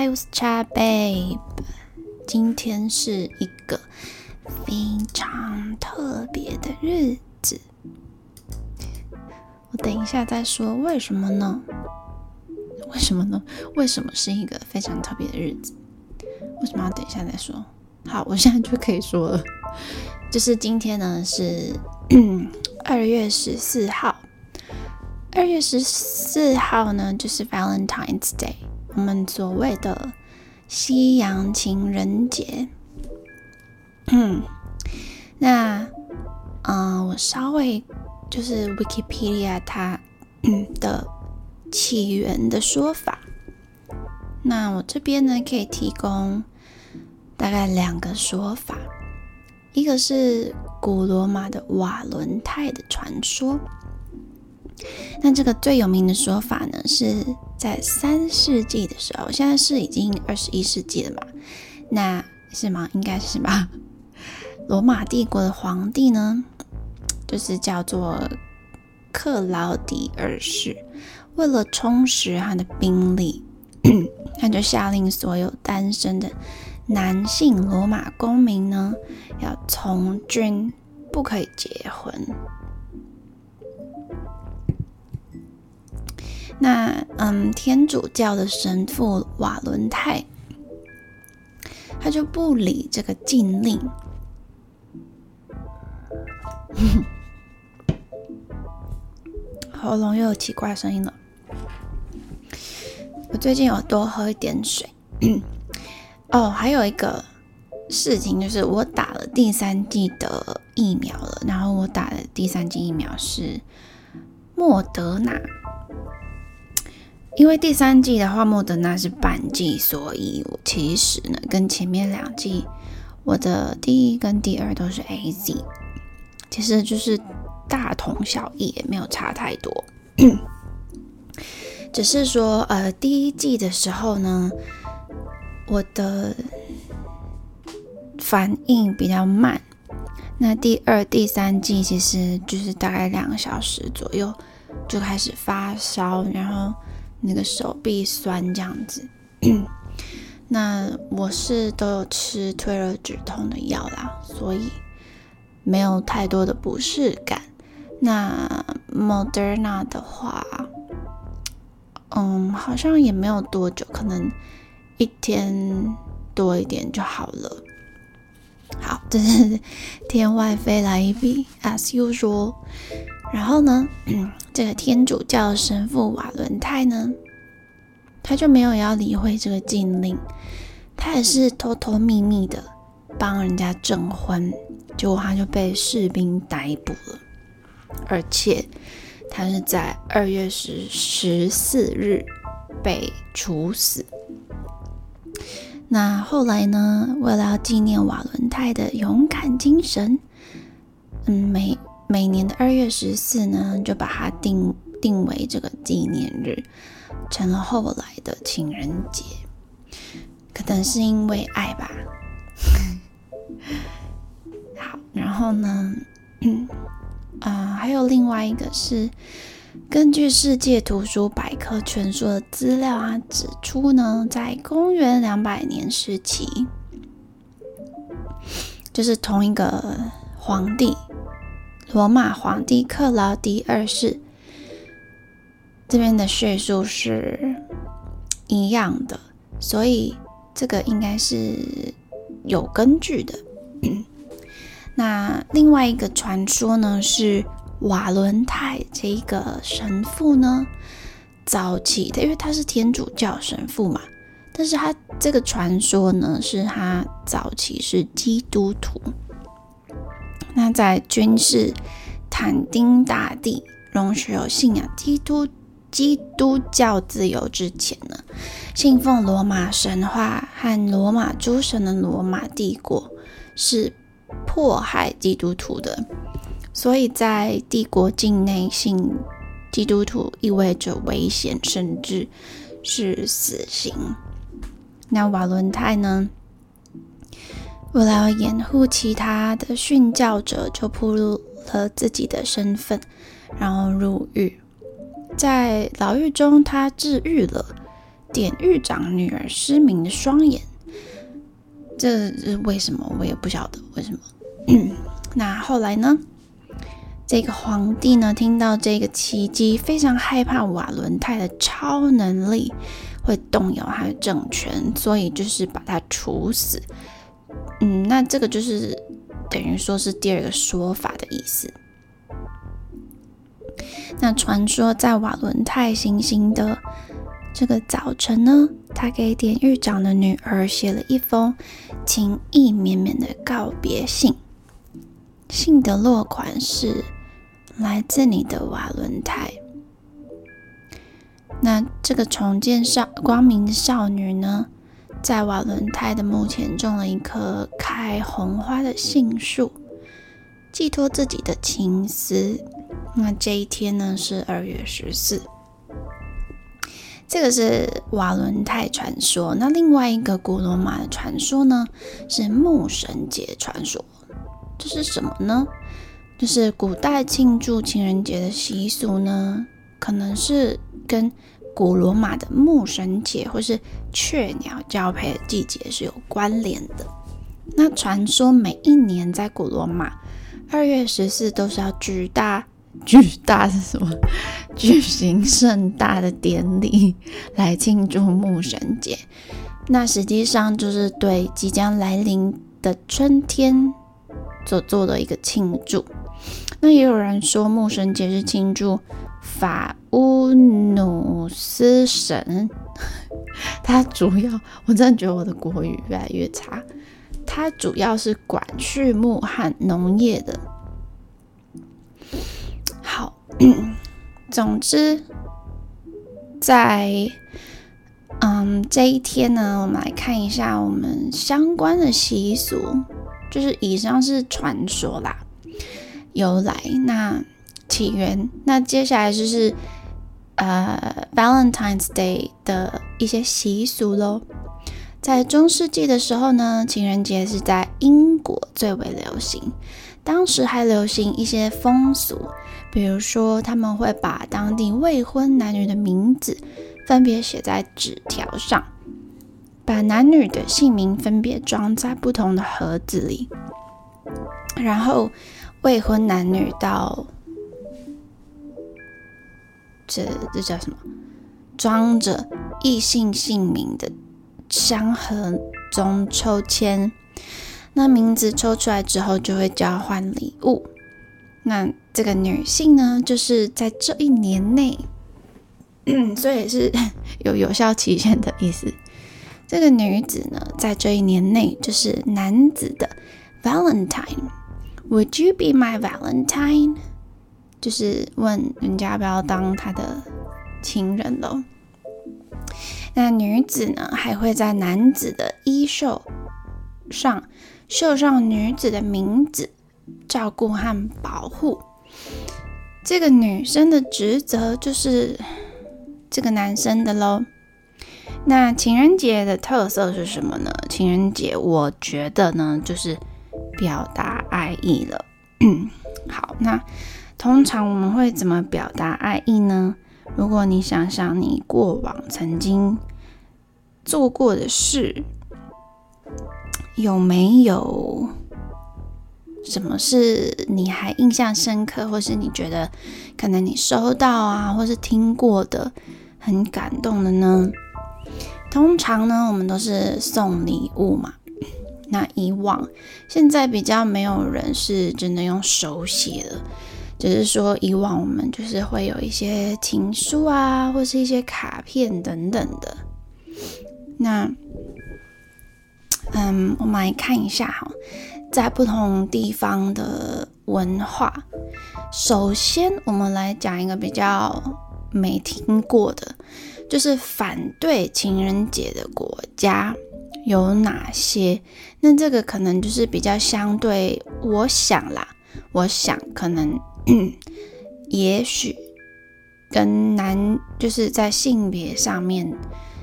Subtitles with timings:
[0.00, 1.38] Hi, was Cha Babe，。
[2.26, 3.78] 今天是一个
[4.64, 4.72] 非
[5.12, 7.60] 常特别的日子。
[9.70, 11.60] 我等一下再说为什么呢？
[12.90, 13.42] 为什么呢？
[13.76, 15.74] 为什么是一个非常特别的日子？
[16.62, 17.62] 为什么要等一下再说？
[18.06, 19.44] 好，我现在就可以说了。
[20.32, 21.78] 就是今天呢是
[22.86, 24.16] 二月十四号。
[25.32, 28.54] 二月十四号呢，就是 Valentine's Day，
[28.94, 30.12] 我们所谓的
[30.68, 32.68] 西洋情人节。
[34.08, 34.42] 嗯，
[35.38, 35.86] 那，
[36.62, 37.82] 嗯，我稍微
[38.28, 40.00] 就是 Wikipedia 它
[40.80, 41.06] 的
[41.70, 43.18] 起源的说法。
[44.42, 46.42] 那我这边呢，可以提供
[47.36, 48.76] 大概两个说法，
[49.74, 53.60] 一个是古罗马的瓦伦泰的传说。
[55.22, 57.24] 那这个最有名的说法呢，是
[57.56, 61.22] 在三世纪的时候，现在是已经二十一世纪了嘛？
[61.90, 62.88] 那是吗？
[62.92, 63.68] 应该是吧。
[64.68, 66.44] 罗马帝国的皇帝呢，
[67.26, 68.28] 就是叫做
[69.12, 70.76] 克劳迪二世，
[71.34, 73.44] 为了充实他的兵力，
[74.38, 76.30] 他就下令所有单身的
[76.86, 78.94] 男性罗马公民呢，
[79.40, 80.72] 要从军，
[81.12, 82.14] 不可以结婚。
[86.60, 90.24] 那嗯，天主教的神父瓦伦泰，
[91.98, 93.80] 他就不理这个禁令。
[99.72, 101.14] 喉咙又有奇怪声音了。
[103.30, 104.86] 我最近有多喝一点水。
[106.28, 107.24] 哦，还有一个
[107.88, 111.40] 事情就是，我打了第三季的疫苗了。
[111.46, 113.60] 然后我打的第三季疫苗是
[114.54, 115.40] 莫德纳。
[117.40, 122.66] 因为第三季的话，莫德纳是半季，所以我其实呢，跟前面两季，
[123.24, 125.54] 我的第一跟第二都是 A Z，
[126.50, 127.18] 其实就是
[127.66, 129.84] 大同小异，也没有差太多。
[131.90, 134.50] 只是说，呃，第一季的时候呢，
[135.66, 136.36] 我的
[138.18, 139.58] 反应比较慢，
[140.36, 144.30] 那第二、第三季其实就是大概两个小时左右
[144.86, 146.74] 就开始发烧，然后。
[147.20, 149.08] 那个手臂酸这样子，
[150.48, 154.70] 那我是都有吃退热止痛的药啦，所以
[155.62, 157.42] 没有太多的不适感。
[158.00, 160.44] 那 Moderna 的话，
[162.08, 164.30] 嗯，好像也没有多久，可能
[164.96, 165.94] 一天
[166.34, 167.62] 多一点就好了。
[168.80, 169.60] 好，这是
[170.08, 172.54] 天外飞来一笔，as usual。
[173.32, 173.86] 然后呢，
[174.52, 177.12] 这个天主教神父瓦伦泰呢，
[178.22, 180.18] 他就没有要理会这个禁令，
[180.96, 182.62] 他也是偷偷秘密的
[183.18, 184.52] 帮人家证婚，
[184.96, 187.18] 结果他就被士兵逮捕了，
[188.08, 188.64] 而且
[189.30, 192.24] 他是在二月十十四日
[192.82, 194.04] 被处死。
[195.88, 200.18] 那后来呢，为了要纪念瓦伦泰的勇敢精神，
[201.26, 201.78] 嗯，没。
[202.10, 206.64] 每年的二月十四呢，就把它定定为这个纪念日，
[207.30, 209.22] 成了后来的情人节。
[210.52, 211.88] 可能是因为爱吧。
[214.76, 215.94] 好，然后呢，
[216.40, 216.68] 嗯
[217.42, 219.08] 啊，还有另外一个是，
[219.88, 226.66] 根据世界图书百科全书的资料啊，指出呢，在公元两百年时期，
[228.92, 229.96] 就是同一个
[230.36, 230.96] 皇帝。
[231.92, 234.20] 罗马皇帝克劳迪二世
[235.88, 237.56] 这边的叙述是
[238.46, 239.18] 一样的，
[239.58, 240.16] 所以
[240.54, 241.92] 这个应该是
[242.44, 243.34] 有根据的。
[244.94, 247.44] 那另外一个传说呢，是
[247.80, 250.64] 瓦伦泰这一个神父呢，
[251.44, 254.00] 早期的，因为他是天主教神父嘛，
[254.52, 259.00] 但是他这个传说呢，是他早期是基督徒。
[260.54, 261.72] 那在君士
[262.28, 263.62] 坦丁大帝
[263.92, 265.46] 容许有信仰基督
[265.90, 268.16] 基督教自由之前呢，
[268.74, 273.10] 信奉罗马神话和罗马诸神的罗马帝国
[273.56, 273.92] 是
[274.46, 276.06] 迫害基督徒的，
[276.72, 279.16] 所以在帝国境内信
[279.72, 282.28] 基督徒意味着危险，甚至
[282.82, 283.92] 是死刑。
[285.08, 286.28] 那瓦伦泰呢？
[287.92, 291.40] 为了掩护其他的殉教者，就暴露
[291.72, 293.00] 了自己的身份，
[293.58, 294.60] 然后入狱。
[295.36, 297.64] 在牢狱中，他治愈了
[298.32, 300.62] 典狱长女儿失明的双眼。
[301.98, 303.12] 这是为什么？
[303.18, 304.18] 我也不晓得为什么。
[305.34, 306.16] 那后来呢？
[307.26, 312.72] 这个皇帝呢，听到这个奇迹，非常害怕瓦伦泰的超能力
[313.22, 316.82] 会动摇他的政权，所以就是把他处死。
[317.80, 318.96] 嗯，那这个就是
[319.50, 321.72] 等于说是第二个说法的意思。
[324.20, 326.76] 那传说在瓦伦泰行刑的
[327.54, 331.54] 这个早晨呢，他给典狱长的女儿写了一封
[332.04, 334.34] 情意绵绵的告别信。
[335.48, 337.04] 信的落款是
[337.78, 339.52] 来自你的瓦伦泰。
[341.62, 344.66] 那这个重见少光明少女呢，
[345.22, 349.70] 在瓦伦泰的墓前种了一棵开红花的杏树，
[350.72, 352.58] 寄托自己的情思。
[353.14, 355.42] 那这一天呢是二月十四，
[357.28, 359.54] 这个是瓦伦泰传说。
[359.54, 361.86] 那另外一个古罗马的传说呢
[362.28, 364.04] 是牧神节传说。
[364.78, 365.66] 这是什么呢？
[366.38, 369.66] 就是古代庆祝情人节的习俗呢，
[369.98, 371.30] 可能是跟
[371.80, 373.80] 古罗马的牧神节或是
[374.12, 377.06] 雀鸟交配的季节是有关联的。
[377.74, 380.12] 那传说每一年在古罗马
[380.70, 382.66] 二月十四都是要巨大。
[383.06, 384.10] 巨大是什么？
[384.76, 387.16] 举行盛大的典礼
[387.56, 389.18] 来庆祝牧神节。
[389.88, 393.94] 那实际上就是对即将来临的春天
[394.66, 396.04] 所做的一个庆祝。
[396.80, 399.00] 那也有人说牧神节是庆祝
[399.40, 402.68] 法乌努斯神。
[403.82, 406.82] 他主要，我真的觉得我的国语越来越差。
[407.46, 410.58] 他主要是管畜牧和农业的。
[413.02, 413.36] 好
[414.50, 415.24] 总之，
[416.60, 417.28] 在
[418.40, 422.76] 嗯这一天呢，我们来看一下我们相关的习俗，
[423.50, 425.38] 就是以上是传说啦，
[426.32, 427.42] 由来那
[427.90, 429.74] 起源，那接下来就是
[430.54, 434.40] 呃 Valentine's Day 的一些习俗喽。
[435.20, 439.72] 在中世纪的时候呢，情人节是在英国最为流行，
[440.24, 442.48] 当时还流行一些风俗。
[442.92, 446.56] 比如说，他们会把当地未婚男女的名字
[447.06, 448.82] 分别写在纸条上，
[449.84, 453.48] 把男女的姓名分别装在不同的盒子里，
[454.76, 455.30] 然后
[455.82, 457.26] 未婚男女到
[460.10, 460.96] 这这叫什么？
[461.78, 462.48] 装着
[462.82, 464.10] 异性姓名的
[464.68, 465.58] 香盒
[465.90, 467.10] 中抽签，
[467.94, 470.84] 那名字抽出来之后就会交换礼物。
[471.62, 474.98] 那这个女性呢，就是在这一年内，
[476.06, 476.92] 嗯 所以是
[477.44, 478.92] 有有效期限的意思。
[479.66, 483.08] 这个女子呢，在这一年内就是男子的
[483.62, 484.50] Valentine。
[485.08, 486.96] Would you be my Valentine？
[487.80, 490.22] 就是问人家要不要当他的
[490.82, 491.62] 情人喽。
[493.14, 496.22] 那女子呢，还会在男子的衣袖
[497.10, 497.44] 上
[497.88, 499.70] 绣上女子的名字。
[500.26, 501.80] 照顾和保护
[503.04, 505.38] 这个女生的职责就是
[506.28, 507.44] 这个男生的喽。
[508.44, 510.72] 那情人节的特色是什么呢？
[510.88, 513.16] 情人节我觉得呢，就是
[513.78, 515.24] 表达爱意了。
[516.28, 516.80] 好，那
[517.40, 519.94] 通常我们会怎么表达爱意呢？
[520.36, 522.98] 如果你想想你过往曾经
[524.04, 525.24] 做过的事，
[526.96, 528.28] 有没有？
[529.64, 532.90] 什么是你还印象深刻，或是你觉得
[533.38, 535.92] 可能你收到啊，或是听过的
[536.38, 537.70] 很感动的呢？
[538.70, 541.32] 通常呢，我们都是送礼物嘛。
[542.10, 542.86] 那以往
[543.30, 546.60] 现在比较没有人是真的用手写的，
[547.20, 552.96] 只是说以往我们就是会有一些情书啊，或是一些卡片等等的。
[554.18, 554.50] 那，
[556.32, 557.88] 嗯，我们来看一下哈。
[558.50, 561.32] 在不同地方的文化，
[562.12, 564.60] 首先我们来讲一个比较
[565.12, 566.34] 没听过的，
[566.88, 569.94] 就是反对情人节的国家
[570.46, 571.62] 有哪些？
[572.00, 575.28] 那这个可能就是比较相对，我想啦，
[575.70, 577.32] 我想可能，嗯
[578.10, 578.76] 也许
[579.70, 582.56] 跟男就是在性别上面。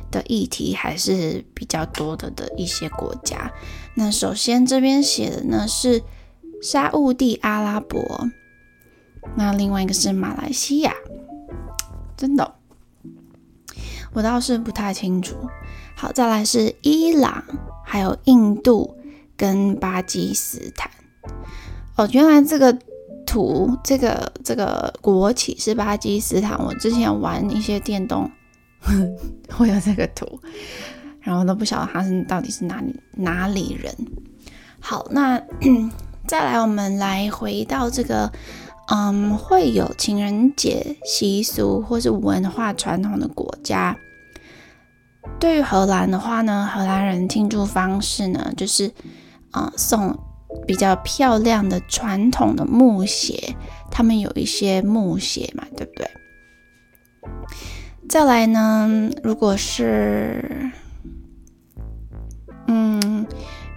[0.09, 3.51] 的议题还是比较多的的一些国家。
[3.95, 6.01] 那首先这边写的呢是
[6.61, 8.29] 沙乌地阿拉伯，
[9.35, 10.95] 那另外一个是马来西亚。
[12.15, 12.55] 真的，
[14.13, 15.35] 我倒是不太清楚。
[15.97, 17.43] 好，再来是伊朗，
[17.83, 18.97] 还有印度
[19.35, 20.89] 跟巴基斯坦。
[21.97, 22.79] 哦，原来这个
[23.27, 26.57] 图，这个这个国旗是巴基斯坦。
[26.57, 28.31] 我之前玩一些电动
[29.51, 30.39] 会有这个图，
[31.19, 33.93] 然后都不晓得他是到底是哪里哪里人。
[34.79, 35.39] 好，那
[36.25, 38.31] 再来，我们来回到这个，
[38.87, 43.95] 嗯，会有情人节习俗或是文化传统的国家。
[45.39, 48.91] 对于荷兰的话呢，荷兰人庆祝方式呢，就是
[49.51, 50.17] 啊送
[50.65, 53.55] 比较漂亮的传统的木鞋，
[53.91, 56.09] 他们有一些木鞋嘛，对不对？
[58.09, 60.71] 再来呢，如果是
[62.67, 63.25] 嗯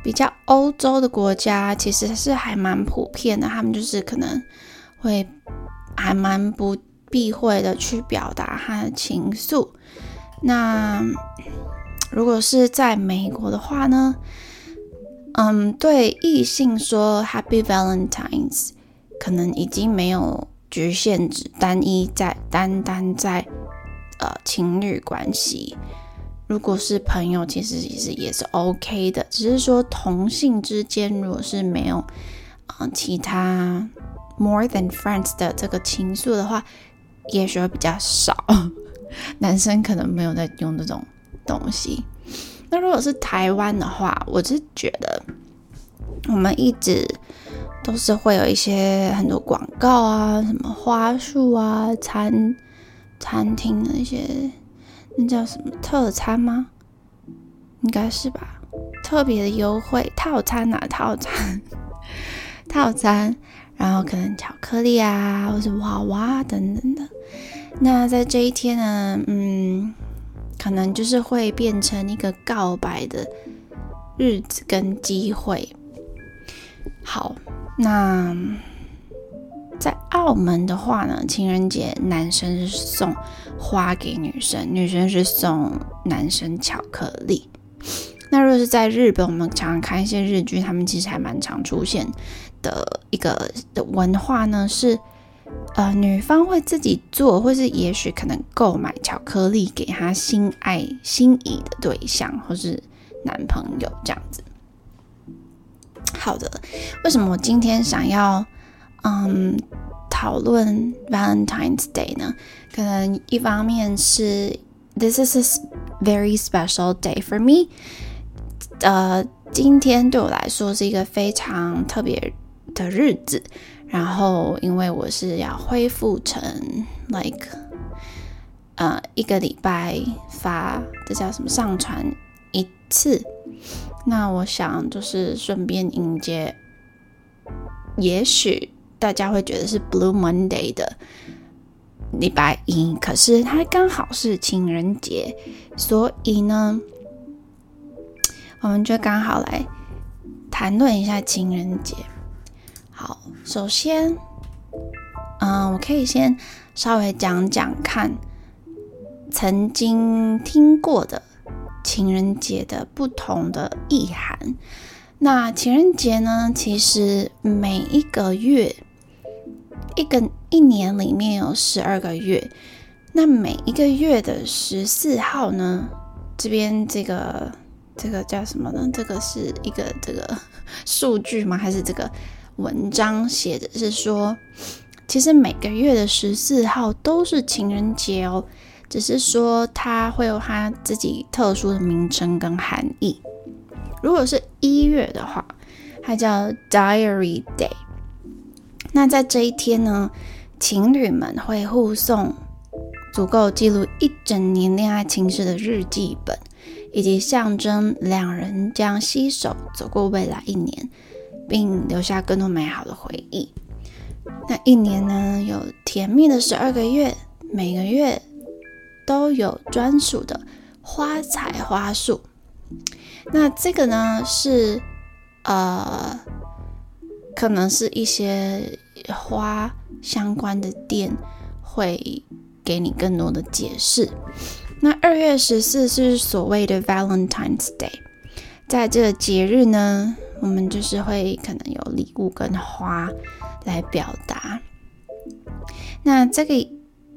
[0.03, 4.43] 比较欧洲的国家，其实是还蛮普遍的，他们就是可能
[4.99, 5.29] 会
[5.97, 6.77] 还蛮不
[7.11, 9.69] 避讳的去表达他的情愫。
[10.43, 11.03] 那
[12.11, 14.17] 如果是在美国的话呢？
[15.35, 18.71] 嗯，对异性说 Happy Valentines，
[19.19, 23.47] 可能已经没有局限只单一在单单在
[24.19, 25.77] 呃情侣关系。
[26.47, 32.05] 如果是朋友，其实也是也是 OK 的，只是说同性之间如果是没有
[32.81, 33.89] 嗯其他
[34.37, 36.65] more than friends 的这个情愫的话，
[37.33, 38.37] 也许会比较少。
[39.39, 41.05] 男生可能没有在用这种
[41.47, 42.05] 东西。
[42.71, 45.23] 那如果是台湾的话，我是觉得
[46.29, 47.07] 我们一直
[47.83, 52.55] 都是会有一些很多广告啊，什么花束啊，餐
[53.19, 54.51] 餐厅的一些
[55.17, 56.69] 那叫什么特餐吗？
[57.83, 58.61] 应该是吧，
[59.03, 61.61] 特别的优惠套餐啊，套餐
[62.69, 63.35] 套餐，
[63.77, 67.09] 然后可能巧克力啊，或者娃娃等等的。
[67.81, 69.95] 那在这一天呢，嗯，
[70.61, 73.27] 可能就是会变成一个告白的
[74.19, 75.67] 日子跟机会。
[77.03, 77.35] 好，
[77.79, 78.37] 那
[79.79, 83.17] 在澳门的话呢，情人节男生是送
[83.59, 85.73] 花给女生，女生是送
[86.05, 87.49] 男生巧克力。
[88.31, 92.07] 那如果是在日本，我们常常看一些日剧，他们其实还蛮常出现
[92.61, 94.99] 的一个的文化呢，是。
[95.77, 102.83] 呃，女方会自己做，或是也许可能购买巧克力给她心爱心仪的对象，或是
[103.25, 104.43] 男朋友这样子。
[106.19, 106.51] 好的，
[107.05, 108.45] 为什么我今天想要
[109.05, 109.57] 嗯
[110.11, 112.35] 讨论 Valentine's Day 呢？
[112.75, 114.59] 可能一方面是
[114.97, 115.43] This is a
[116.05, 117.71] very special day for me。
[118.81, 122.35] 呃，今天对我来说是一个非常特别
[122.75, 123.43] 的日子。
[123.91, 126.41] 然后，因为我是要恢复成
[127.09, 127.49] like，
[128.77, 131.49] 呃，一个礼拜发，这叫什么？
[131.49, 132.07] 上传
[132.53, 133.21] 一次。
[134.07, 136.55] 那我想就是顺便迎接，
[137.97, 138.71] 也许
[139.01, 140.97] 大家会觉得是 Blue Monday 的
[142.13, 145.37] 礼拜一，可是它刚好是情人节，
[145.77, 146.81] 所以呢，
[148.61, 149.67] 我们就刚好来
[150.49, 151.97] 谈论一下情人节。
[153.03, 154.19] 好，首先，
[155.41, 156.37] 嗯，我可以先
[156.75, 158.13] 稍微讲讲看，
[159.33, 161.23] 曾经听过的
[161.83, 164.55] 情人节的不同的意涵。
[165.19, 168.77] 那情人节呢，其实每一个月，
[169.97, 172.51] 一个一年里面有十二个月，
[173.15, 175.89] 那每一个月的十四号呢，
[176.37, 177.51] 这边这个
[177.97, 178.91] 这个叫什么呢？
[178.93, 180.37] 这个是一个这个
[180.85, 181.57] 数据吗？
[181.57, 182.11] 还是这个？
[182.61, 184.37] 文章写的是说，
[185.09, 188.45] 其实每个月的十四号都是情人节哦，
[188.89, 193.21] 只是说它会有它自己特殊的名称跟含义。
[194.03, 195.45] 如果是一月的话，
[196.03, 197.71] 它叫 Diary Day。
[198.93, 200.11] 那在这一天呢，
[200.59, 202.35] 情侣们会互送
[203.13, 206.39] 足够记录一整年恋爱情事的日记本，
[206.93, 210.89] 以及象征两人将携手走过未来一年。
[211.51, 213.53] 并留下更多美好的回忆。
[214.49, 217.17] 那一年呢，有甜蜜的十二个月，
[217.53, 218.23] 每个月
[219.05, 220.41] 都有专属的
[220.81, 222.21] 花彩花束。
[223.33, 224.81] 那这个呢，是
[225.43, 226.21] 呃，
[227.35, 228.79] 可能是一些
[229.09, 231.11] 花相关的店
[231.61, 232.23] 会
[232.65, 234.09] 给你更多的解释。
[234.81, 237.91] 那二月十四是所谓的 Valentine's Day，
[238.69, 240.17] 在这个节日呢。
[240.41, 243.09] 我们就是会可能有礼物跟花
[243.65, 244.61] 来表达。
[246.03, 246.55] 那这个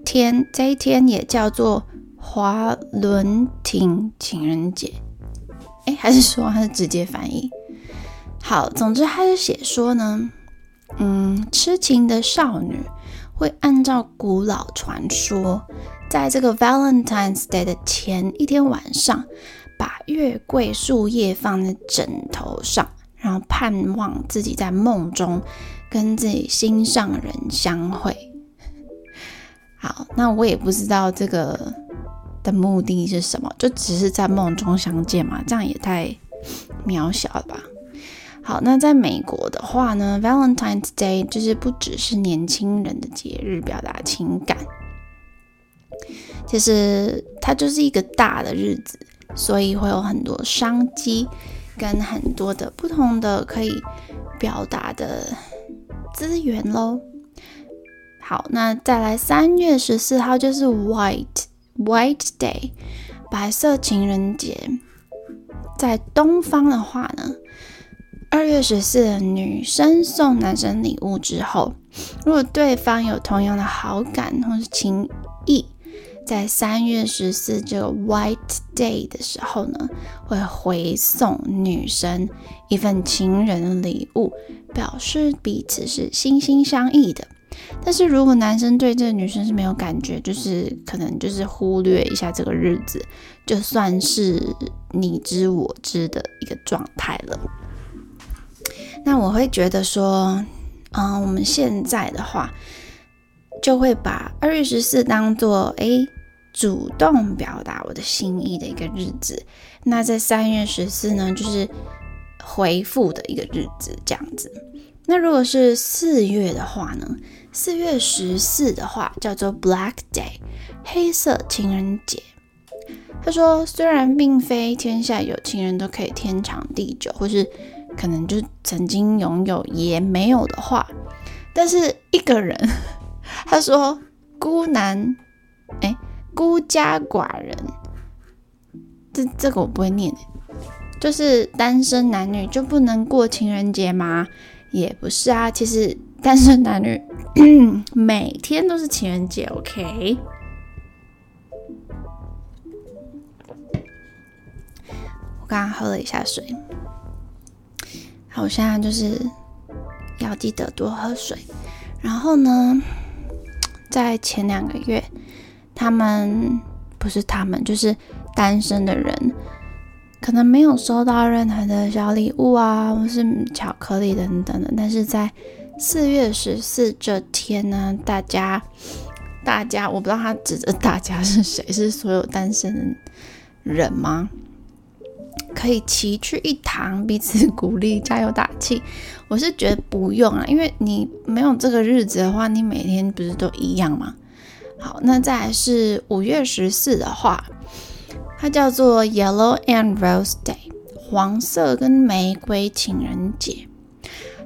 [0.05, 1.83] 天这一天也叫做
[2.17, 4.93] 华伦廷情人节。
[5.85, 7.49] 哎，还是说他是直接翻译？
[8.41, 10.29] 好，总之他是写说呢，
[10.97, 12.79] 嗯，痴情的少女
[13.33, 15.61] 会按照古老传说，
[16.09, 19.25] 在这个 Valentine's Day 的前一天晚上，
[19.77, 22.87] 把月桂树叶放在枕头上，
[23.23, 25.41] 然后盼望自己在梦中
[25.89, 28.15] 跟自己心上人相会。
[29.79, 31.73] 好，那我也不知道这个
[32.43, 36.13] 的目的是什么，就只是在梦中相见嘛，这样也太
[36.85, 37.57] 渺小了吧。
[38.43, 44.57] 好，那在美国的话呢，Valentine's Day 就是不只是年轻人的节日，表达情感，
[46.45, 48.99] 其实它就是一个大的日子，
[49.33, 51.25] 所以会有很多商机
[51.77, 53.81] 跟很多的不同的可以
[54.39, 55.35] 表达的
[56.13, 56.99] 资源喽。
[58.21, 61.45] 好，那再来三月十四号就是 White
[61.77, 62.71] White Day，
[63.29, 64.69] 白色情人节。
[65.77, 67.35] 在东方的话呢，
[68.29, 71.73] 二月十四，女生送男生礼物之后，
[72.25, 75.09] 如果对方有同样的好感或是情
[75.45, 75.65] 谊，
[76.25, 78.37] 在三月十四这个 White
[78.75, 79.89] Day 的时候呢，
[80.25, 82.29] 会回送女生
[82.69, 84.31] 一份情人礼物，
[84.73, 87.27] 表示彼此是心心相印的。
[87.83, 93.03] 但是如果男生对这个女生是没有感觉，就是可能就是忽略一下这个日子，
[93.45, 94.41] 就算是
[94.91, 97.39] 你知我知的一个状态了。
[99.05, 100.43] 那我会觉得说，
[100.93, 102.51] 嗯，我们现在的话，
[103.63, 106.05] 就会把二月十四当做诶
[106.51, 109.41] 主动表达我的心意的一个日子。
[109.85, 111.67] 那在三月十四呢，就是
[112.43, 114.51] 回复的一个日子，这样子。
[115.05, 117.15] 那如果是四月的话呢？
[117.53, 120.39] 四月十四的话叫做 Black Day，
[120.83, 122.21] 黑色情人节。
[123.23, 127.47] 他说，虽然并非天下有情人都可以天长地久，或是
[127.95, 130.85] 可能就曾经拥有也没有的话，
[131.53, 132.57] 但是一个人，
[133.45, 134.01] 他说
[134.39, 135.15] 孤男，
[135.81, 135.95] 哎，
[136.33, 137.55] 孤家寡人，
[139.13, 140.13] 这这个我不会念，
[140.99, 144.27] 就是单身男女就不能过情人节吗？
[144.71, 146.99] 也不是啊，其实单身男女
[147.93, 150.17] 每天都是情人节，OK？
[155.41, 156.43] 我刚刚喝了一下水，
[158.29, 159.21] 好，我现在就是
[160.19, 161.37] 要记得多喝水。
[162.01, 162.81] 然后呢，
[163.93, 165.03] 在前两个月，
[165.75, 166.59] 他们
[166.97, 167.95] 不是他们，就是
[168.33, 169.31] 单身的人。
[170.19, 175.31] 可能没有收到任何的小礼物啊，或是巧克力等等的，但是在
[175.77, 178.59] 四月十四这天呢，大家，
[179.45, 182.95] 大家，我不知道他指的大家是谁，是所有单身
[183.61, 184.27] 人吗？
[185.55, 188.81] 可以齐聚一堂，彼此鼓励，加油打气。
[189.29, 194.15] 我是觉得不用啊，因为你没有这个日子的话，你每天不是都一样吗？
[194.79, 197.43] 好，那再来是五月十四的话。
[198.37, 203.69] 它叫做 Yellow and Rose Day，黄色跟玫瑰情人节。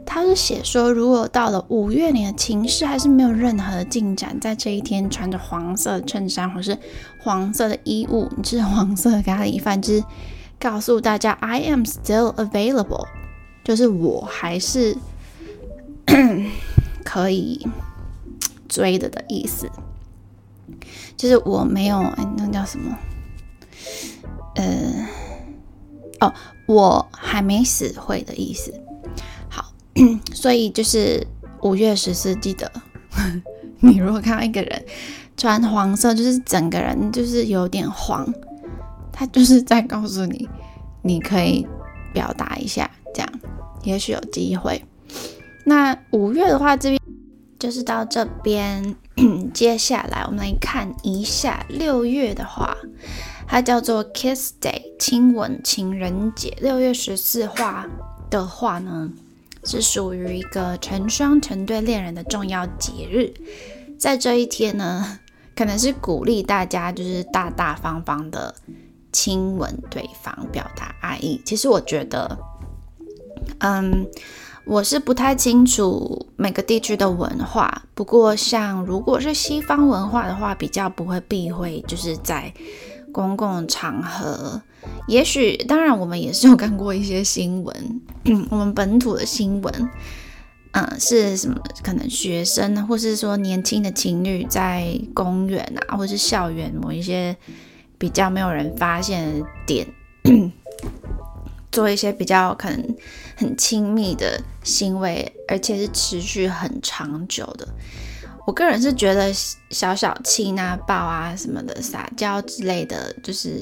[0.05, 6.77] 它是写说，如果到了五月，你的情势还是没有任何进展，在这一天穿着黄色衬衫或是
[7.19, 10.03] 黄色的衣物，你吃黄色的咖喱饭，就是
[10.59, 13.07] 告诉大家 I am still available，
[13.63, 14.97] 就是我还是
[17.03, 17.67] 可以
[18.67, 19.69] 追的的意思。
[21.15, 22.97] 就是我没有，哎，那叫什么？
[24.55, 25.07] 呃，
[26.19, 26.33] 哦，
[26.67, 28.73] 我还没死会的意思。
[29.49, 29.73] 好，
[30.33, 31.25] 所以就是
[31.61, 32.71] 五月十四，记得
[33.81, 34.85] 你如果看到一个人
[35.35, 38.31] 穿黄色，就是整个人就是有点黄，
[39.17, 40.47] 他就是在告诉你，
[41.01, 41.67] 你可以
[42.13, 43.29] 表达一下，这样
[43.81, 44.85] 也许有机会。
[45.65, 47.01] 那五月的话，这边
[47.57, 48.95] 就是到这边，
[49.55, 52.77] 接下来我们来看一下六月的话。
[53.47, 56.55] 它叫做 Kiss Day，亲吻情人节。
[56.61, 57.85] 六月十四号
[58.29, 59.09] 的话呢，
[59.63, 63.33] 是属于一个成双成对恋人的重要节日。
[63.97, 65.19] 在这一天呢，
[65.55, 68.53] 可能是鼓励大家就是大大方方的
[69.17, 71.41] 亲吻对方，表达爱意。
[71.43, 72.37] 其实我觉得，
[73.57, 74.05] 嗯，
[74.65, 77.81] 我是不太清楚每个地区的文化。
[77.95, 82.53] 不过，像如果是西方文化的话，比较不会避讳，就是在。
[83.13, 84.61] 公共场合，
[85.07, 88.01] 也许当然，我们也是有看过一些新闻，
[88.51, 89.89] 我们本土的新闻，
[90.73, 91.57] 嗯，是什么？
[91.81, 97.35] 可能学生，或是说年轻的情侣在公园啊，或是校园某一些
[97.97, 99.87] 比较没有人发现的点，
[101.71, 102.95] 做一些比较可能
[103.35, 107.67] 很亲密的行为，而且是持续很长久的。
[108.45, 109.31] 我个人是觉得
[109.69, 113.61] 小小亲啊、抱啊什么的、撒娇之类的，就是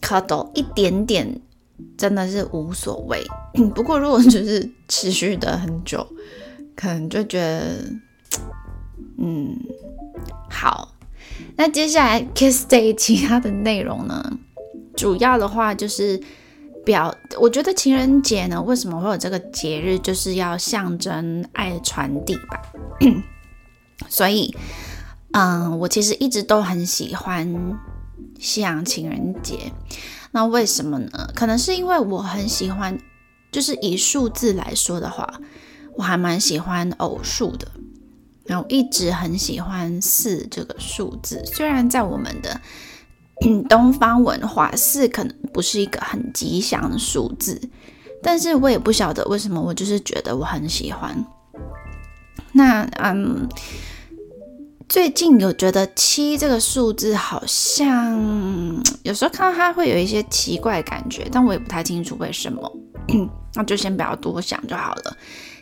[0.00, 1.40] cuddle 一点点，
[1.96, 3.24] 真的是无所谓。
[3.74, 6.06] 不过如果就是持续的很久，
[6.76, 7.84] 可能就觉得，
[9.18, 9.58] 嗯，
[10.48, 10.94] 好。
[11.56, 14.38] 那接下来 Kiss Day 其他的内容呢？
[14.96, 16.20] 主要的话就是
[16.84, 22.60] 表，我觉得情人节呢，为什么会有这个节日，就是要象征爱的传递吧。
[24.08, 24.54] 所以，
[25.32, 27.78] 嗯，我其实一直都很喜欢
[28.38, 29.72] 西洋情人节。
[30.30, 31.30] 那为什么呢？
[31.34, 32.98] 可能是因为我很喜欢，
[33.50, 35.40] 就是以数字来说的话，
[35.96, 37.66] 我还蛮喜欢偶数的。
[38.48, 42.60] 然后一直很喜欢四这个数字，虽然在我们的
[43.68, 47.60] 东方文化，四可能不是一个很吉祥的数字，
[48.20, 51.24] 但是我也不晓得为什么，我就是觉得我很喜欢。
[52.52, 53.48] 那嗯。
[54.88, 58.18] 最近有觉得七这个数字好像
[59.02, 62.72] 有时候看到它会有一些奇怪感觉，但我也不太清楚为什么，
[63.52, 65.14] 那就先不要多想就好了。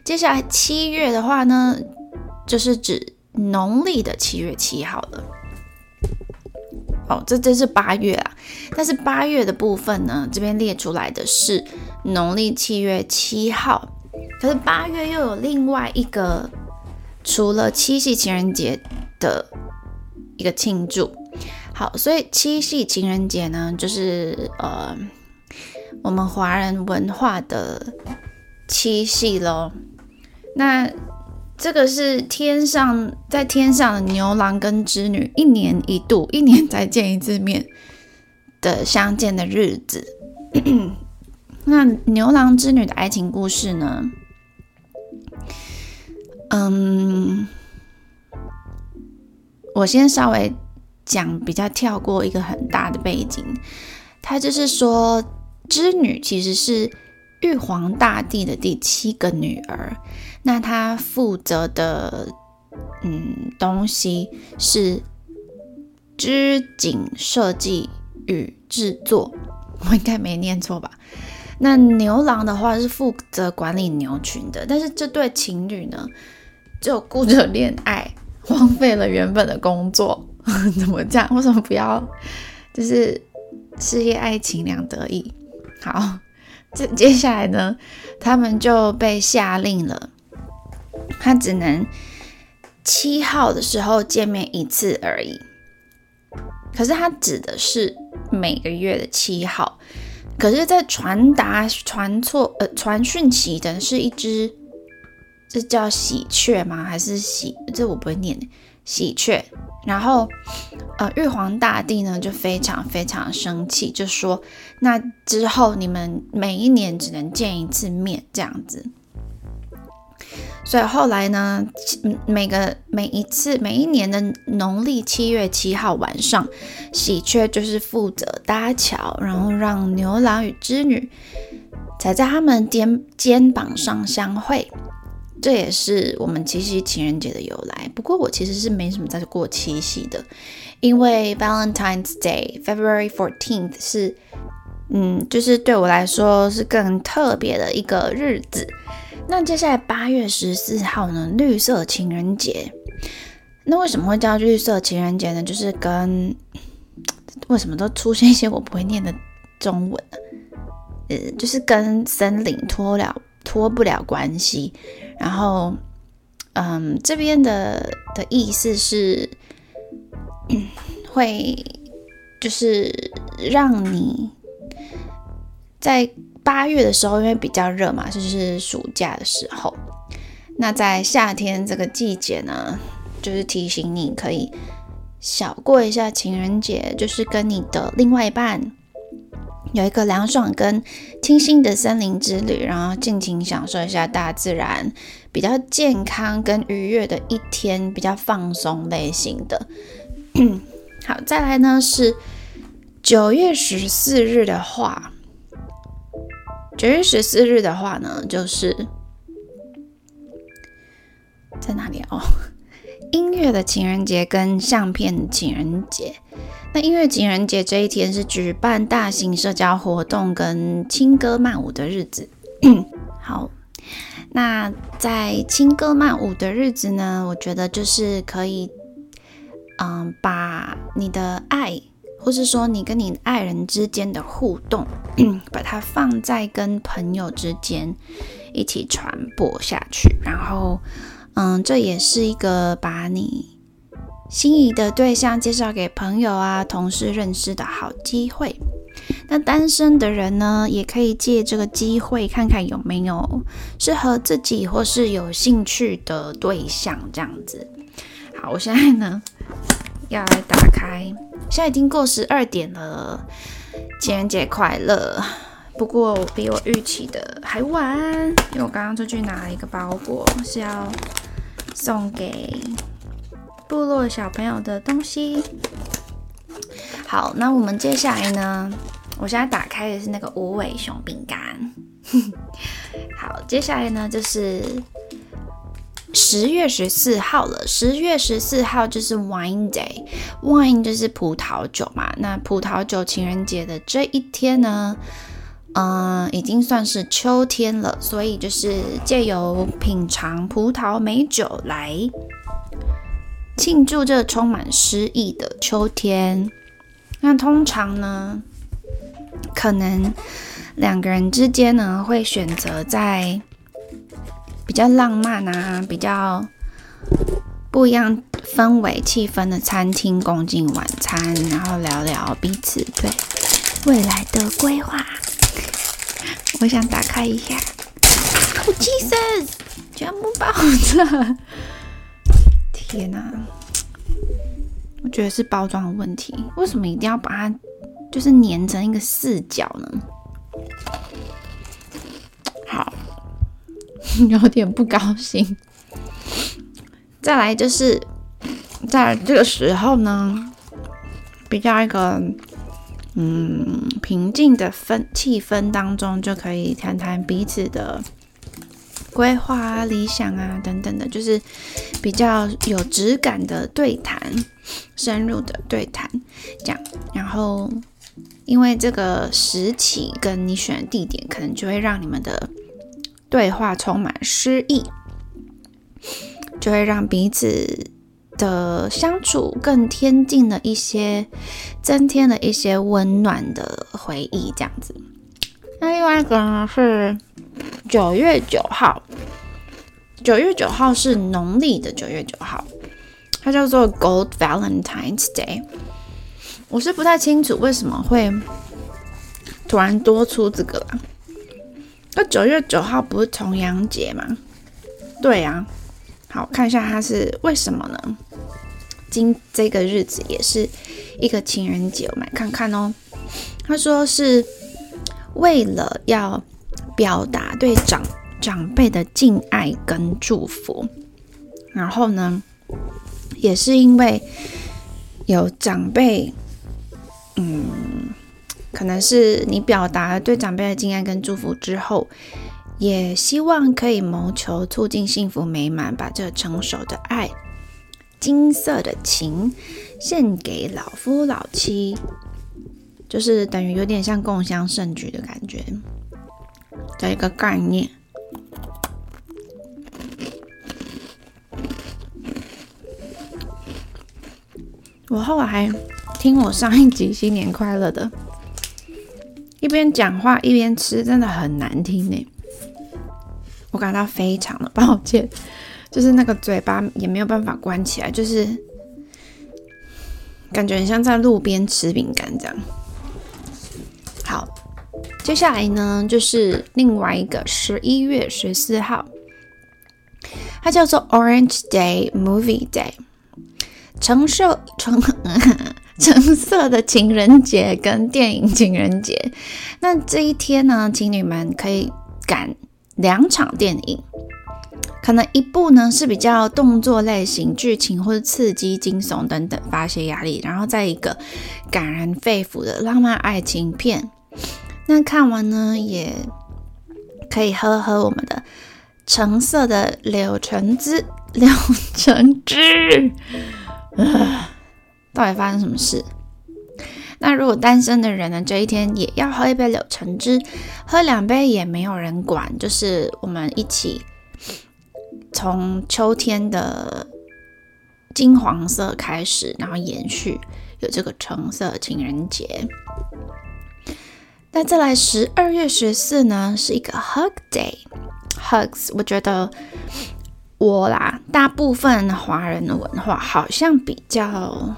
[0.04, 1.76] 接下来七月的话呢，
[2.46, 5.24] 就是指农历的七月七号了。
[7.08, 8.36] 哦，这这是八月啊，
[8.76, 11.64] 但是八月的部分呢，这边列出来的是
[12.04, 13.88] 农历七月七号，
[14.40, 16.50] 可是八月又有另外一个，
[17.22, 18.80] 除了七夕情人节。
[19.18, 19.46] 的
[20.36, 21.10] 一个庆祝，
[21.74, 24.94] 好，所以七夕情人节呢，就是呃，
[26.04, 27.94] 我们华人文化的
[28.68, 29.72] 七夕喽。
[30.54, 30.86] 那
[31.56, 37.66] 这个是天上在天上的牛郎跟织女一年一度，一年才见一次面
[38.60, 40.06] 的相见的日子。
[41.64, 44.02] 那牛郎织女的爱情故事呢？
[46.50, 47.48] 嗯。
[49.74, 50.50] 我先稍微
[51.04, 53.44] 讲比较跳过一个很大的背景，
[54.22, 55.22] 他就是说
[55.68, 56.90] 织女其实是
[57.42, 59.94] 玉皇大帝的第七个女儿，
[60.46, 62.28] 那他负责的
[63.02, 64.28] 嗯东西
[64.60, 65.02] 是
[66.16, 67.90] 织锦设计
[68.28, 69.34] 与制作，
[69.90, 70.88] 我应该没念错吧？
[71.58, 76.06] 那牛郎的话是负责管理牛群的，但是这对情侣呢
[76.80, 78.14] 就顾着恋爱。
[78.42, 80.24] 荒废了原本的工作，
[80.78, 81.28] 怎么这样？
[81.34, 82.00] 为什么不要？
[82.72, 83.20] 就是
[83.80, 85.34] 事业爱情两得意。
[85.82, 86.20] 好，
[86.72, 87.76] 这接下来呢，
[88.20, 90.10] 他们就被下令了，
[91.20, 91.86] 他只能
[92.84, 95.40] 七号的时候见面一次而已。
[96.74, 97.96] 可是他指的是
[98.30, 99.78] 每个月的七号，
[100.38, 104.52] 可是，在传达传错呃传讯息的是一只。
[105.48, 106.84] 这叫喜鹊吗？
[106.84, 107.54] 还是喜？
[107.72, 108.38] 这我不会念。
[108.84, 109.44] 喜鹊。
[109.86, 110.28] 然后，
[110.98, 114.42] 呃，玉皇大帝呢就非常非常生气，就说
[114.82, 118.84] ：“那之后你们每一年只能见一次面，这样子。”
[120.64, 121.64] 所以后来呢，
[122.26, 126.48] 每个每一次每一年的农历七月七号晚上，
[126.92, 131.08] 喜鹊就是负责搭桥，然后让牛郎与织女
[132.00, 134.68] 踩在他们肩肩膀上相会。
[135.40, 137.88] 这也是我们七夕情人节的由来。
[137.94, 140.24] 不过我其实是没什么在过七夕的，
[140.80, 144.16] 因为 Valentine's Day February fourteenth 是，
[144.90, 148.66] 嗯，就是对我来说是更特别的一个日子。
[149.28, 152.72] 那接下来八月十四号呢，绿色情人节。
[153.64, 155.42] 那为什么会叫绿色情人节呢？
[155.42, 156.34] 就是跟
[157.48, 159.12] 为什么都出现一些我不会念的
[159.58, 160.18] 中文呢？
[161.08, 164.72] 呃，就是跟森林脱了脱不了关系。
[165.18, 165.74] 然后，
[166.54, 169.28] 嗯，这边的的意思是，
[171.10, 171.56] 会
[172.40, 172.92] 就是
[173.38, 174.30] 让你
[175.80, 176.08] 在
[176.46, 179.76] 八月的时候，因为比较热嘛，就是暑假的时候。
[180.58, 182.78] 那在夏天这个季节呢，
[183.20, 184.52] 就是提醒你可以
[185.18, 188.70] 小过一下情人节，就是跟你的另外一半。
[189.72, 190.82] 有一个凉爽跟
[191.20, 194.92] 清新的森林之旅，然后尽情享受一下大自然，
[195.32, 199.66] 比较健康跟愉悦的一天，比较放松类型的。
[201.04, 202.14] 好，再来呢是
[203.02, 205.12] 九月十四日的话，
[206.76, 208.76] 九月十四日的话呢，就是
[211.58, 212.20] 在哪里哦？
[213.12, 216.16] 音乐的情人节跟相片情人节。
[216.74, 222.28] 那音乐情人节这一天是举办大型社交活动跟轻歌曼舞的日子，
[223.22, 223.50] 好，
[224.32, 228.70] 那在轻歌曼舞的日子呢，我觉得就是可以，
[229.78, 231.80] 嗯，把你的爱，
[232.18, 234.86] 或是说你跟你爱人之间的互动，
[235.52, 237.94] 把它放在跟朋友之间
[238.52, 240.80] 一起传播下去，然后，
[241.34, 243.56] 嗯，这也是一个把你。
[244.28, 248.56] 心仪的对象介绍给朋友啊、同事认识的好机会。
[249.28, 253.42] 那单身的人呢，也可以借这个机会看看有没有
[253.78, 257.64] 适合自己或是有兴趣的对象，这样子。
[258.42, 259.22] 好，我现在呢
[260.08, 261.12] 要来打开，
[261.50, 263.26] 现在已经过十二点了，
[264.00, 265.22] 情人节快乐！
[265.78, 267.98] 不过比我预期的还晚，
[268.52, 270.90] 因为我刚刚出去拿了一个包裹，是要
[271.74, 272.58] 送给。
[273.68, 275.42] 部落小朋友的东西。
[277.06, 278.72] 好，那我们接下来呢？
[279.18, 281.38] 我现在打开的是那个无尾熊饼干。
[283.18, 284.62] 好，接下来呢就是
[286.16, 287.66] 十月十四号了。
[287.66, 292.10] 十月十四号就是 Wine Day，Wine 就是葡萄酒嘛。
[292.16, 294.96] 那葡萄酒情人节的这一天呢，
[295.74, 301.94] 嗯，已经算是秋天了，所以就是借由品尝葡萄美酒来。
[303.58, 306.50] 庆祝这充满诗意的秋天。
[307.20, 308.42] 那通常呢，
[309.54, 310.14] 可能
[310.76, 313.40] 两个人之间呢会选择在
[314.66, 316.44] 比较浪漫啊、比较
[317.70, 318.22] 不一样
[318.54, 323.10] 氛围气氛的餐厅共进晚餐，然后聊聊彼此对
[323.86, 325.04] 未来的规划。
[326.60, 329.48] 我想打开一下，哦，Jesus，
[329.94, 331.36] 全部爆炸！
[332.72, 333.22] 天哪，
[335.02, 336.34] 我觉得是包装的问题。
[336.56, 337.54] 为什么一定要把它
[338.10, 340.00] 就是粘成一个四角呢？
[342.66, 342.90] 好，
[344.28, 345.56] 有点不高兴。
[347.20, 348.00] 再来就是
[348.88, 350.52] 在这个时候呢，
[351.48, 352.22] 比较一个
[353.14, 358.02] 嗯平静的氛气氛当中，就可以谈谈彼此的。
[359.12, 361.40] 规划啊、理想啊等等的，就是
[362.02, 364.20] 比较有质感的对谈，
[364.94, 366.06] 深入的对谈，
[366.62, 366.78] 这样。
[367.14, 367.72] 然后，
[368.44, 372.50] 因为这个时期跟你选的地点，可能就会让你们的
[373.28, 374.84] 对话充满诗意，
[376.60, 377.90] 就会让彼此
[378.38, 381.26] 的相处更贴近了一些，
[381.82, 384.94] 增添了一些温暖的回忆，这样子。
[385.80, 387.16] 那另外一个呢是。
[387.88, 389.00] 九月九号，
[390.22, 392.62] 九月九号是农历的九月九号，
[393.40, 395.62] 它叫做 Gold Valentine's Day。
[396.68, 398.30] 我是不太清楚为什么会
[399.68, 400.84] 突然多出这个。
[402.16, 404.36] 那九月九号不是重阳节吗？
[405.22, 405.64] 对呀，
[406.28, 408.16] 好看一下它是为什么呢？
[409.08, 410.68] 今这个日子也是
[411.20, 412.92] 一个情人节，我们来看看哦。
[413.64, 414.44] 他说是
[415.34, 416.42] 为了要。
[416.96, 418.02] 表达对长
[418.40, 420.88] 长辈的敬爱跟祝福，
[421.74, 422.42] 然后呢，
[423.36, 424.22] 也是因为
[425.26, 426.32] 有长辈，
[427.36, 428.05] 嗯，
[428.76, 432.06] 可能是你表达对长辈的敬爱跟祝福之后，
[432.76, 437.30] 也希望可以谋求促进幸福美满，把这成熟的爱、
[438.20, 439.54] 金色的情
[439.98, 441.96] 献给老夫老妻，
[443.08, 445.64] 就是等于有点像共襄盛举的感觉。
[446.98, 447.88] 的一个概念。
[455.08, 455.72] 我后来还
[456.18, 458.10] 听我上一集新年快乐的，
[459.60, 462.26] 一边讲话一边吃，真的很难听呢。
[463.70, 465.28] 我感到非常的抱歉，
[465.90, 468.46] 就是那个嘴巴也没有办法关起来，就是
[470.52, 472.56] 感觉很像在路边吃饼干这样。
[474.24, 474.48] 好。
[475.22, 479.04] 接下来呢，就是另外一个十一月十四号，
[480.62, 482.92] 它叫做 Orange Day Movie Day，
[484.00, 485.02] 橙色橙
[486.00, 489.32] 橙色的情人节跟电影情人节。
[489.80, 491.90] 那这一天呢，情侣们可以
[492.26, 492.54] 赶
[492.96, 494.02] 两场电影，
[495.02, 501.16] 可能一部呢是比较动作类型、剧情或者刺激、惊悚等等发泄压力，然后再一个
[501.70, 504.10] 感人肺腑的浪漫爱情片。
[504.86, 506.12] 那看完呢，也
[507.30, 508.42] 可以喝喝我们的
[509.06, 511.04] 橙色的柳橙汁。
[511.32, 511.48] 柳
[511.94, 513.12] 橙汁，
[515.16, 516.04] 到底发生什么事？
[517.20, 520.38] 那如果单身的人呢，这一天也要喝一杯柳橙汁，
[520.86, 524.02] 喝两杯也没有人管，就是我们一起
[525.32, 527.06] 从秋天的
[528.14, 530.38] 金黄色开始，然后延续
[530.80, 532.68] 有这个橙色情人节。
[534.52, 539.50] 那再来十二月十四呢，是一个 Hug Day，Hugs，我觉得。
[540.58, 544.74] 我啦，大部分华人的文化好像比较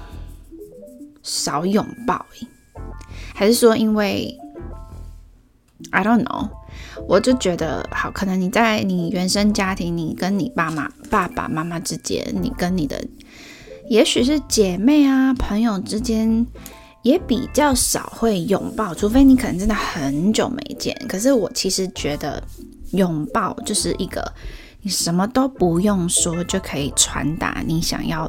[1.29, 2.25] 少拥抱，
[3.35, 4.35] 还是说因为
[5.91, 6.49] I don't know，
[7.07, 12.99] 我就觉得好，可能你在你原生家庭，你跟你爸妈、爸爸妈妈之间，你跟你的
[13.89, 16.47] 也许是姐妹啊、朋友之间，
[17.03, 20.99] 也比较少会拥抱，除非你可能真的很久没见。
[21.07, 22.43] 可是我其实觉得
[22.93, 24.33] 拥抱就是一个。
[24.81, 28.25] 你什么都不用说，就可以传达你想要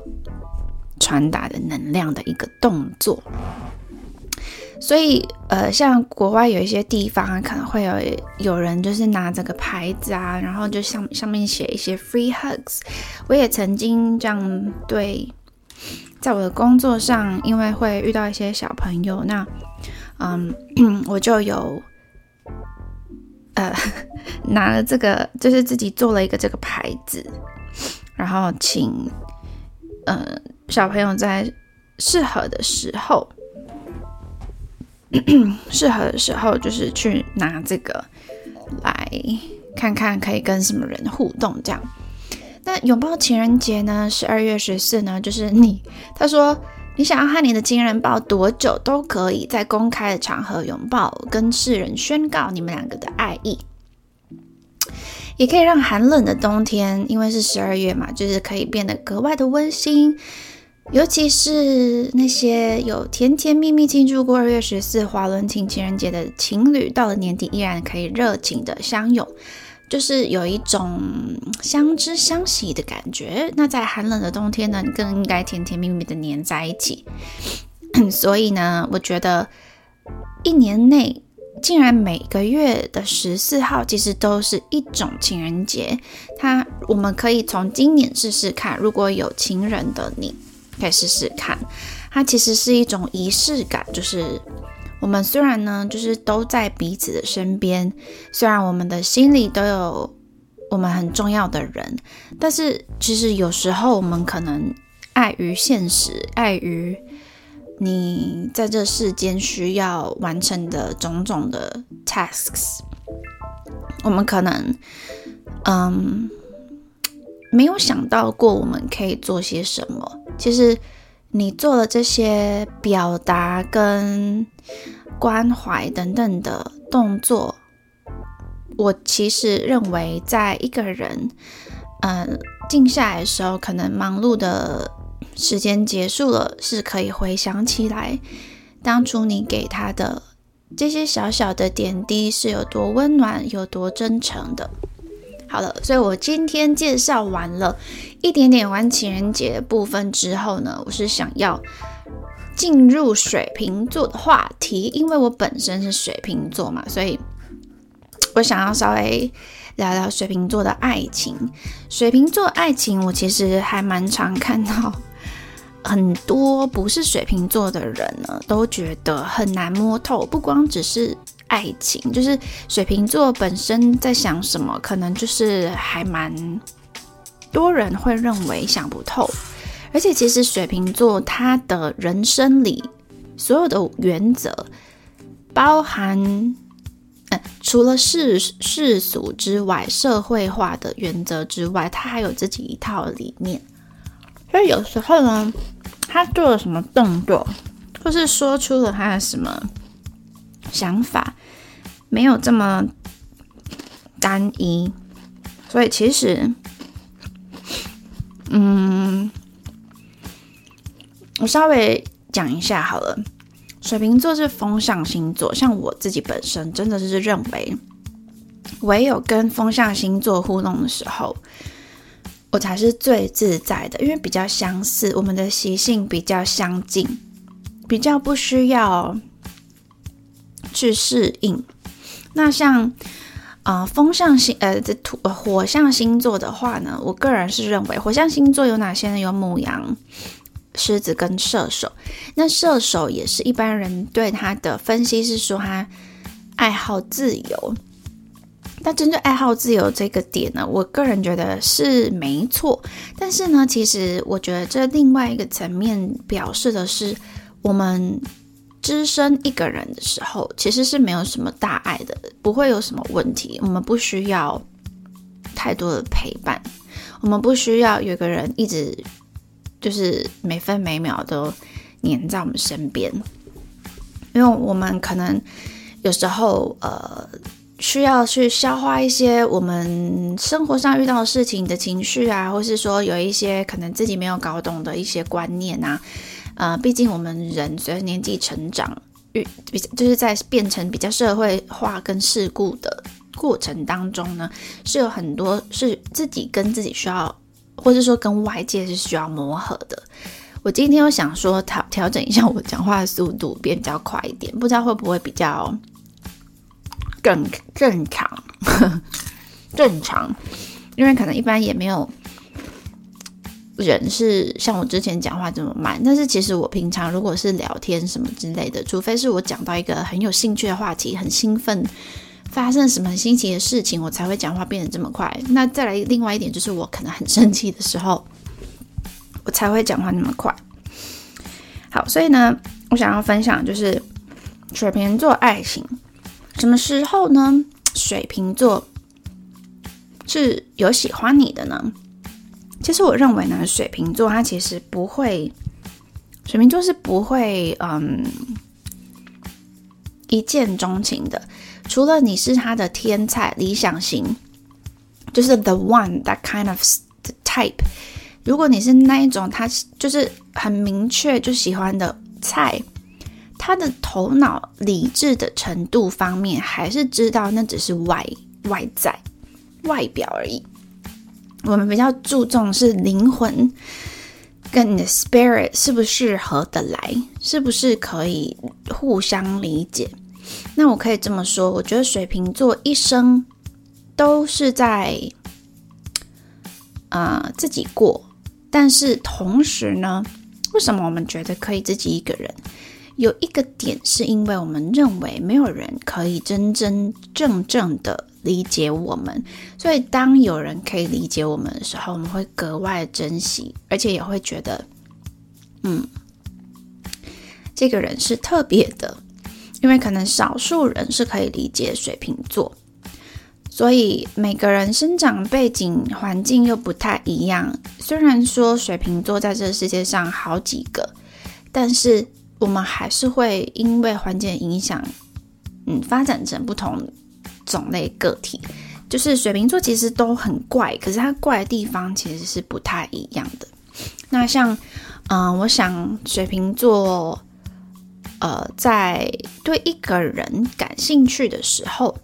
[1.00, 3.20] 传达的能量的一个动作。
[4.80, 7.94] 所以，呃，像国外有一些地方啊，可能会有
[8.38, 12.80] 有人就是拿这个牌子啊，然后就上上面写一些 free hugs。
[13.26, 15.28] 我也曾经这样对，
[16.20, 19.46] 在我的工作上，因为会遇到一些小朋友，那
[20.18, 20.54] 嗯，
[21.08, 21.82] 我就有。
[23.54, 23.74] 呃，
[24.48, 27.22] 拿了这个，就是自己做了一个这个牌子，
[28.14, 29.10] 然后请
[30.06, 30.24] 呃
[30.70, 31.52] 小朋友在
[31.98, 33.28] 适合的时候，
[35.70, 38.04] 适合的时候就是去拿这个
[38.82, 39.10] 来
[39.76, 41.60] 看看可以跟什么人互动。
[41.62, 41.82] 这样，
[42.64, 44.08] 那拥抱情人节呢？
[44.08, 45.20] 十二月十四呢？
[45.20, 45.82] 就是你，
[46.14, 46.58] 他说。
[46.96, 53.58] 你想要和你的亲人抱多久都可以，在公开的场合拥抱，跟世人宣告你们两个的爱意，
[55.38, 60.18] 也可以让寒冷的冬天，因为是十二月嘛，就是可以变得格外的温馨。
[60.92, 69.26] 尤其是那些有甜甜蜜蜜庆祝过二月十四华伦庆情人节的情侣，到了年底依然可以热情的相拥。
[69.88, 71.00] 就是有一种
[71.62, 73.52] 相知相惜的感觉。
[73.56, 77.04] 那在寒冷的冬天呢，你更应该甜甜蜜蜜的黏在一起。
[78.08, 79.48] 所以呢，我觉得
[80.44, 81.22] 一年内
[81.60, 85.98] 竟然每个月的十四号其实都是一种情人节。
[86.38, 90.32] 它我们可以从今年试试看，如果有情人的你
[90.80, 91.58] 可以试试看。
[92.10, 94.40] 它其实是一种仪式感，就是。
[95.02, 97.90] 我们虽然呢，就是都在彼此的身边，
[98.34, 100.14] 虽然我们的心里都有
[100.70, 101.96] 我们很重要的人，
[102.38, 104.74] 但是其实有时候我们可能
[105.14, 106.98] 碍于现实，碍于
[107.78, 112.80] 你在这世间需要完成的种种的 tasks，
[114.04, 114.76] 我们可能
[115.64, 116.28] 嗯
[117.50, 120.19] 没有想到过我们可以做些什么。
[120.40, 120.76] 其实。
[121.32, 124.44] 你做了这些表达跟
[125.16, 127.54] 关怀等等的动作，
[128.76, 131.30] 我其实认为，在一个人
[132.00, 132.36] 嗯
[132.68, 134.90] 静下来的时候，可能忙碌的
[135.36, 138.18] 时间结束了，是可以回想起来，
[138.82, 140.20] 当初你给他的
[140.76, 144.68] 这些小小的点滴是有多温暖，有多真诚的。
[145.50, 147.76] 好了，所以我今天介绍完了
[148.22, 151.60] 一点点玩情人节的部分之后呢，我是想要
[152.54, 157.18] 进入水瓶座的话题，因为我本身是水瓶座嘛，所以
[158.36, 159.28] 我想要稍微
[159.74, 161.36] 聊聊水瓶座的爱情。
[161.88, 164.92] 水瓶座爱情，我其实还蛮常看到
[165.82, 171.18] 很多不是水瓶座的人呢，都觉得很难摸透，不光只是。
[171.50, 176.32] 爱情就是水瓶座本身在想什么，可能就是还蛮
[177.50, 179.28] 多人会认为想不透。
[179.92, 182.82] 而且其实水瓶座他的人生里
[183.36, 184.54] 所有的原则，
[185.52, 186.16] 包含
[187.30, 193.60] 呃除了世世俗之外，社会化的原则之外，他还有自己一套理念。
[194.52, 195.52] 所以有时候呢，
[196.06, 197.44] 他做了什么动作，
[198.04, 199.60] 或是说出了他的什么
[200.70, 201.34] 想法。
[202.10, 202.84] 没有这么
[204.18, 204.92] 单一，
[205.68, 206.52] 所以其实，
[208.50, 209.30] 嗯，
[211.38, 213.18] 我稍微讲一下好了。
[213.80, 217.74] 水瓶座是风象星座，像我自己本身真的是认为，
[218.80, 221.34] 唯有跟风象星座互动的时候，
[222.50, 227.08] 我才是最自在的，因为比较相似，我们的习性比较相近，
[227.88, 229.16] 比较不需要
[230.74, 231.64] 去适应。
[232.32, 232.92] 那像，
[233.64, 239.18] 呃，风象星，呃，这土火象星座的话呢，我个人是认为，火象星座有哪些呢？
[239.18, 239.96] 有母羊、
[240.74, 241.90] 狮子跟射手。
[242.34, 245.86] 那射手也是一般人对他的分析是说他
[246.56, 247.74] 爱好自由。
[248.82, 252.82] 那针对爱好自由这个点呢，我个人觉得是没错。
[253.18, 257.14] 但是呢，其实我觉得这另外一个层面表示的是，
[257.60, 258.18] 我们
[258.82, 263.58] 只身一个人的时候，其实是没有什么大碍的，不会有什么问题。
[263.62, 264.60] 我们不需要
[265.54, 266.60] 太多的陪伴，
[267.20, 268.96] 我们不需要有个人一直
[269.80, 271.52] 就是每分每秒都
[272.00, 273.12] 黏在我们身边，
[274.32, 275.40] 因为我们可能
[276.02, 277.28] 有时候呃。
[277.82, 285.98] 需要去消化一些我们生活上遇到的事情的情绪啊，或是说有一些可能自己没有搞懂的一些观念啊，
[286.60, 289.00] 呃，毕竟我们人随着年纪成长，
[289.32, 289.42] 遇
[289.72, 293.02] 比较就是在变成比较社会化跟世故的
[293.34, 294.50] 过程当中呢，
[294.84, 297.34] 是有很多是自己跟自己需要，
[297.76, 300.02] 或者说跟外界是需要磨合的。
[300.62, 305.74] 我今天又想说调调整一下我讲话的速度，变比较快一点，不知道会不会比较。
[307.22, 307.42] 更
[307.74, 308.44] 正常，
[309.76, 310.34] 正常，
[310.96, 312.08] 因为可能一般也没有
[313.80, 316.00] 人是像我之前讲话这么慢。
[316.04, 321.84] 但是其实我平常如果是聊天什么之类的，除非是我讲到一个很有兴趣的话题，很兴奋，
[322.50, 325.40] 发生什么很新奇的事情，我才会讲话变得这么快。
[325.48, 328.24] 那再来另外一点就是，我可能很生气的时候，
[329.44, 330.54] 我才会讲话那么快。
[331.90, 332.56] 好，所以呢，
[332.90, 334.00] 我想要分享就是
[334.72, 335.84] 水瓶座爱情。
[336.58, 337.64] 什么时候呢？
[337.92, 338.86] 水瓶座
[340.26, 341.92] 是有喜欢你的呢？
[342.82, 345.52] 其实我认为呢，水瓶座他其实不会，
[346.46, 348.24] 水瓶座是不会嗯
[350.28, 351.40] 一见钟情的。
[351.88, 354.24] 除了你是他的天才理想型，
[355.32, 356.80] 就是 the one that kind of
[357.44, 357.74] type。
[358.44, 359.68] 如果你是那一种，他
[359.98, 362.80] 就是很明确就喜欢的菜。
[363.58, 368.26] 他的头脑理智的程度方面，还是知道那只是外
[368.64, 369.14] 外在
[369.82, 370.62] 外表而已。
[371.64, 373.72] 我们比较注重是灵魂
[374.70, 378.56] 跟你的 spirit 是不是合得来，是不是可以
[378.88, 380.08] 互相理解。
[380.74, 383.44] 那我可以这么说，我觉得水瓶座一生
[384.16, 385.20] 都是在
[387.08, 388.24] 啊自己过，
[388.70, 390.24] 但是同时呢，
[390.72, 392.52] 为什么我们觉得可以自己一个人？
[393.16, 399.44] 有一个点，是因为我们认为没有人可以真真正正的理解我们，
[399.78, 404.84] 所以当有人可以理解我们的时候，我们会格外珍惜，而且也会觉得，
[405.82, 406.06] 嗯，
[407.74, 409.16] 这个人是特别的，
[409.82, 412.76] 因为可能少数人是可以理解水瓶座，
[413.70, 417.78] 所以每个人生长背景环境又不太一样。
[417.98, 421.14] 虽然说水瓶座在这个世界上好几个，
[421.72, 422.26] 但是。
[422.60, 425.02] 我们还是会因为环境影响，
[425.86, 427.10] 嗯，发展成不同
[427.70, 428.60] 种类个体。
[429.08, 433.66] 就是水瓶座其实都很怪，可是它怪的地方其实是不太一样的。
[434.28, 434.76] 那像，
[435.28, 437.40] 嗯，我想水瓶座，
[438.38, 439.30] 呃，在
[439.64, 442.16] 对一个人感兴趣的时候，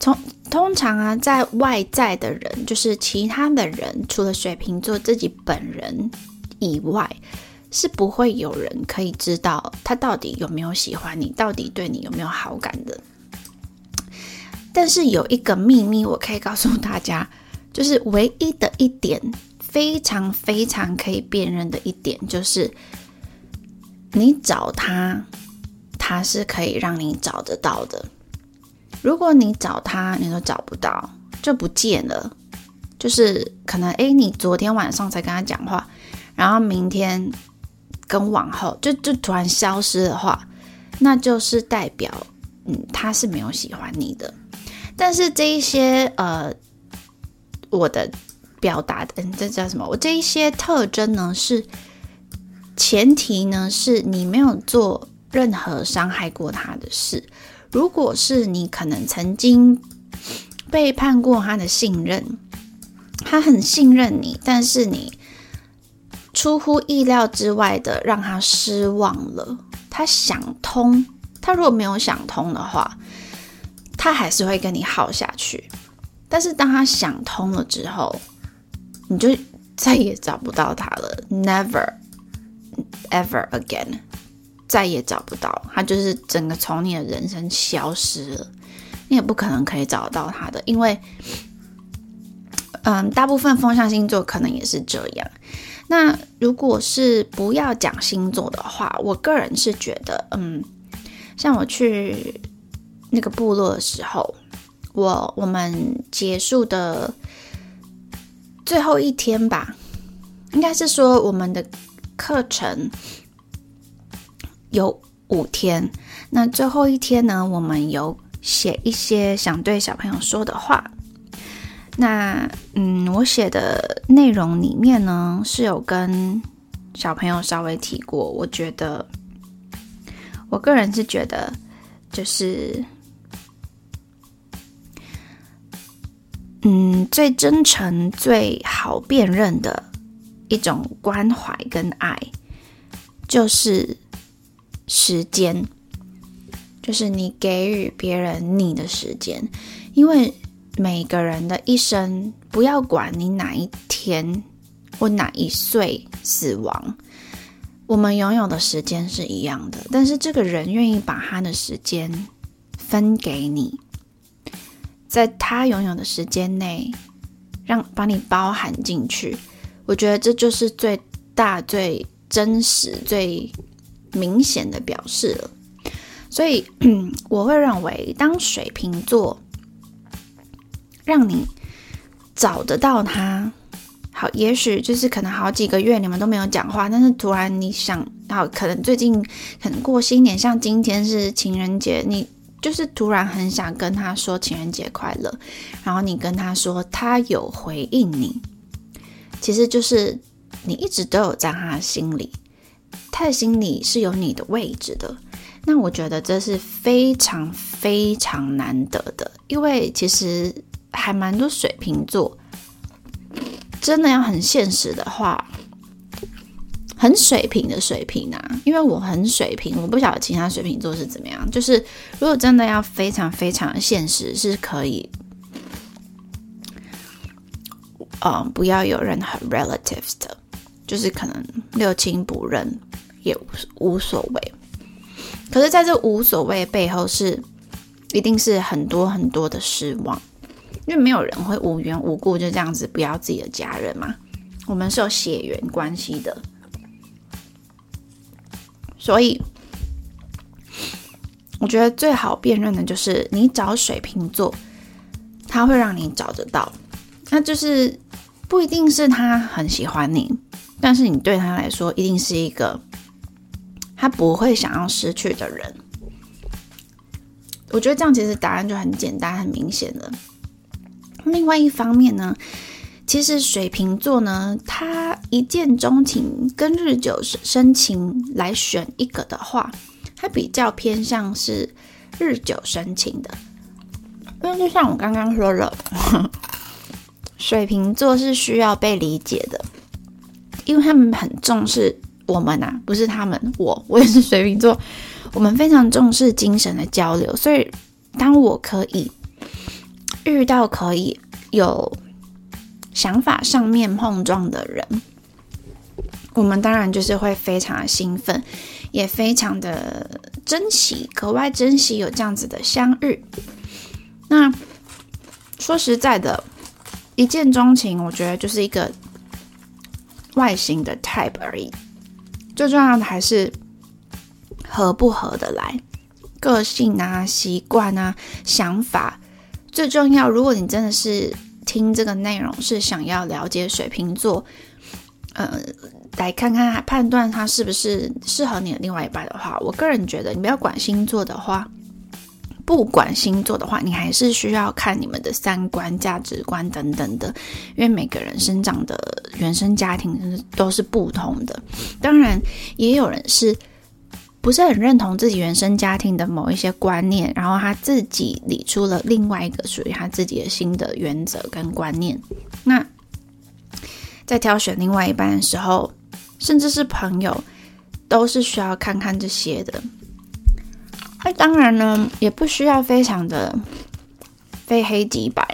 [0.00, 0.16] 从
[0.50, 6.10] 通常啊，在外在的人，就是其他的人，除了水瓶座自己本人
[6.58, 7.08] 以外。
[7.70, 12.98] 是不会有人可以知道他到底有没有喜欢你，到底对你有没有好感的。
[14.72, 17.28] 但是有一个秘密，我可以告诉大家，
[17.72, 19.20] 就是唯一的一点，
[19.58, 22.70] 非常非常可以辨认的一点，就是
[24.12, 25.24] 你找他，
[25.98, 28.04] 他是可以让你找得到的。
[29.02, 31.10] 如果你找他，你都找不到，
[31.42, 32.36] 就不见了。
[32.98, 35.88] 就是可能，哎，你昨天晚上才跟他讲话，
[36.34, 37.32] 然后明天。
[38.10, 40.48] 跟往后就就突然消失的话，
[40.98, 42.10] 那就是代表，
[42.64, 44.32] 嗯，他是没有喜欢你的。
[44.98, 46.52] 但是这一些呃，
[47.70, 48.10] 我的
[48.60, 49.86] 表达的，嗯这叫什么？
[49.88, 51.64] 我这一些特征呢，是
[52.76, 57.24] 前提呢，是你没有做任何伤害过他的事。
[57.70, 59.80] 如果是你可能曾经
[60.70, 62.36] 背叛过他的信任，
[63.24, 65.16] 他很信任你，但是你。
[66.34, 69.58] 出乎意料之外的让他失望了。
[69.90, 71.04] 他想通，
[71.40, 72.96] 他如果没有想通的话，
[73.98, 75.68] 他还是会跟你耗下去。
[76.28, 78.18] 但是当他想通了之后，
[79.08, 79.36] 你就
[79.76, 81.86] 再也找不到他了，never
[83.10, 83.98] ever again，
[84.66, 88.46] 再也找不到他，就是整个从你的人生消失了。
[89.08, 90.98] 你也不可能可以找到他的，因为。
[92.84, 95.30] 嗯，大部分风象星座可能也是这样。
[95.88, 100.64] 那如果是不要讲星座的话，我个人是觉得，嗯，
[101.36, 102.40] 像我去
[103.10, 104.34] 那个部落的时候，
[104.92, 107.12] 我我们结束的
[108.66, 109.74] 最后一天吧，
[110.52, 111.64] 应该是说我们的
[112.16, 112.90] 课程
[114.70, 115.90] 有五天，
[116.30, 120.84] 那最后一天呢，我们有写一些想对小朋友说的话。
[121.96, 126.40] 那嗯，我写的内容里面呢，是有跟
[126.94, 128.30] 小朋友稍微提过。
[128.30, 129.04] 我觉得，
[130.48, 131.52] 我个人是觉得，
[132.12, 132.84] 就是
[136.62, 139.84] 嗯，最真诚、最好辨认的
[140.48, 142.18] 一种关怀跟爱，
[143.26, 143.96] 就是
[144.86, 145.64] 时间，
[146.82, 149.48] 就是你给予别人你的时间，
[149.94, 150.34] 因为。
[150.80, 154.44] 每个人的一生，不要管你哪一天
[154.96, 156.96] 或哪一岁死亡，
[157.88, 159.84] 我们拥有的时间是一样的。
[159.90, 162.28] 但是这个人愿意把他的时间
[162.78, 163.76] 分给你，
[165.08, 166.92] 在他拥有的时间内，
[167.64, 169.36] 让把你包含进去，
[169.86, 171.00] 我觉得这就是最
[171.34, 173.50] 大、最真实、最
[174.12, 175.50] 明显的表示了。
[176.30, 176.64] 所以
[177.28, 179.40] 我会认为，当水瓶座。
[181.04, 181.46] 让你
[182.36, 183.50] 找得到他，
[184.12, 189.14] 好，也许就是可能好几个月你们都没有讲话，但是突然你想，好，可能最近
[189.58, 192.28] 可能过新年，像今天是情人节，你
[192.60, 195.38] 就是突然很想跟他说情人节快乐，
[195.84, 198.40] 然后你跟他说，他有回应你，
[199.40, 200.18] 其实就是
[200.64, 202.32] 你一直都有在他心里，
[203.10, 205.16] 他的心里是有你的位置的。
[205.64, 210.54] 那我觉得这是非常非常难得的，因为其实。
[210.90, 212.36] 还蛮多水瓶座，
[213.78, 215.46] 真的要很现实的话，
[216.98, 221.48] 很水平的水平啊，因为我很水平，我不晓得其他水瓶座是怎么样。
[221.50, 221.74] 就是
[222.18, 225.08] 如果真的要非常非常现实，是可以，
[228.20, 230.36] 嗯，不要有任何 relatives 的，
[230.86, 231.44] 就是可能
[231.74, 232.68] 六亲不认
[233.22, 233.36] 也
[233.76, 234.52] 无所谓。
[235.50, 237.40] 可是在这无所谓背后，是
[238.12, 240.20] 一定是很多很多的失望。
[240.86, 244.14] 因为没有人会无缘无故就这样子不要自己的家人嘛，
[244.66, 246.34] 我们是有血缘关系的，
[248.98, 249.40] 所以
[251.60, 254.54] 我觉得最好辨认的就是你找水瓶座，
[255.46, 256.70] 他会让你找得到，
[257.30, 257.98] 那就是
[258.48, 260.30] 不一定是他很喜欢你，
[260.80, 262.80] 但是你对他来说一定是一个
[263.96, 265.74] 他不会想要失去的人。
[267.70, 270.10] 我觉得这样其实答案就很简单、很明显了。
[271.24, 272.34] 另外一方面呢，
[273.08, 279.72] 其实水瓶座呢，他一见钟情跟日久生情来选一个的话，
[280.14, 281.74] 他比较偏向是
[282.18, 283.30] 日久生情的。
[284.44, 285.74] 因为就像我刚刚说了，
[287.38, 289.64] 水瓶座是需要被理解的，
[290.66, 294.78] 因为他们很重视我们啊，不是他们，我我也是水瓶座，
[295.32, 297.66] 我们非常重视精神的交流，所以
[298.18, 299.10] 当我可以。
[300.24, 301.18] 遇到可以
[301.52, 301.90] 有
[302.98, 304.84] 想法上面碰撞的人，
[306.34, 308.42] 我们当然就是会非常的兴奋，
[308.90, 313.24] 也非常的珍惜，格外珍惜有这样子的相遇。
[314.28, 314.52] 那
[315.60, 316.42] 说实在的，
[317.14, 318.90] 一见钟情，我觉得就是一个
[320.34, 321.72] 外形的 type 而已，
[322.56, 323.52] 最重要的还是
[324.68, 325.80] 合不合得来，
[326.40, 329.20] 个性啊、习惯啊、想法。
[329.70, 331.32] 最重要，如果你真的是
[331.68, 334.42] 听这个内容是想要了解水瓶座，
[335.34, 335.60] 呃，
[336.16, 341.70] 来看看判断他是不是适合你的另外一半的话，我个人觉得你不要管星座的话，
[342.64, 347.28] 不管星座的话，你还是需要看你们的三观、价值观等等的，
[347.76, 348.98] 因为每个人生长的
[349.36, 351.62] 原生家庭都是不同的。
[352.00, 352.40] 当然，
[352.78, 353.54] 也有人是。
[354.48, 362.18] 不是很认同自己原生家庭的某一些观念，然后他自己理出了另外一个属于他自己的新的原则跟观念。
[362.64, 362.82] 那
[364.24, 365.92] 在挑选另外一半的时候，
[366.38, 367.44] 甚至是朋友，
[368.08, 369.82] 都是需要看看这些的。
[371.22, 373.54] 那当然呢，也不需要非常的
[374.64, 375.46] 非黑即白。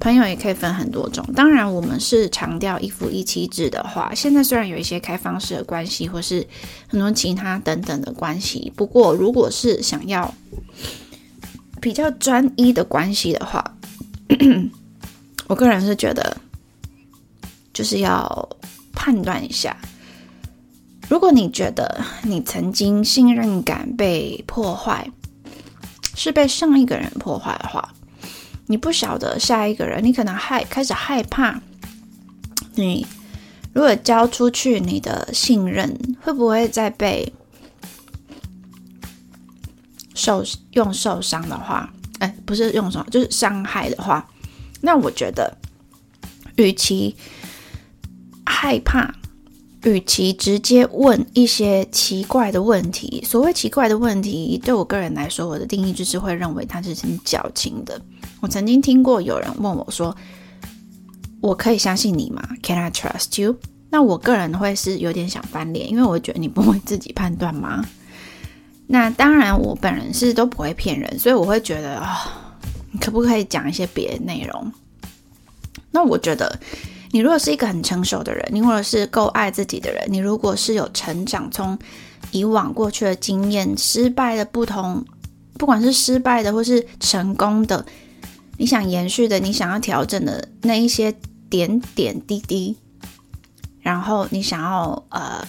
[0.00, 6.46] 朋友也可以分很多种，当然我们是强调一夫一妻制的话，现在虽然有一些开放式的关系，或是
[6.86, 10.32] 很多其他等等的关系，不过如果是想要
[11.80, 13.76] 比较专一的关系的话，
[15.48, 16.36] 我个人是觉得
[17.72, 18.48] 就是要
[18.92, 19.76] 判断一下。
[21.08, 25.10] 如果你觉得你曾经信任感被破坏，
[26.14, 27.94] 是被上一个人破坏的话，
[28.68, 31.60] 你不晓得下一个人，你可能害开始害怕，
[32.76, 33.04] 你
[33.72, 37.32] 如果交出去你的信任，会不会再被
[40.14, 44.28] 受用受伤的话，哎，不是用伤，就是伤害的话，
[44.82, 45.56] 那我觉得，
[46.56, 47.16] 与其
[48.46, 49.14] 害怕。
[49.84, 57.98] 与其直接问一些奇怪的问题，所谓奇怪的问题，对我个人来说，我的定义就是会认为他是很矫情的。
[58.40, 60.16] 我曾经听过有人问我说
[61.40, 63.56] ：“我可以相信你吗？Can I trust you？”
[63.90, 67.84] 那我个人会是有点想翻脸，因为我觉得你不会自己判断吗？
[68.86, 72.56] 那当然，我本人是都不会骗人，所以我会觉得啊，
[72.92, 74.72] 你可不可以讲一些别的内容？
[75.90, 76.58] 那我觉得。
[77.10, 81.78] 你如果是一个很成熟的人，你或者是够爱自己的人，你如果是有成长，从
[82.32, 85.02] 以往过去的经验、失败的不同，
[85.54, 87.86] 不管是失败的或是成功的，
[88.58, 91.14] 你想延续的，你想要调整的那一些
[91.48, 92.76] 点点滴滴，
[93.80, 95.42] 然后你想要呃，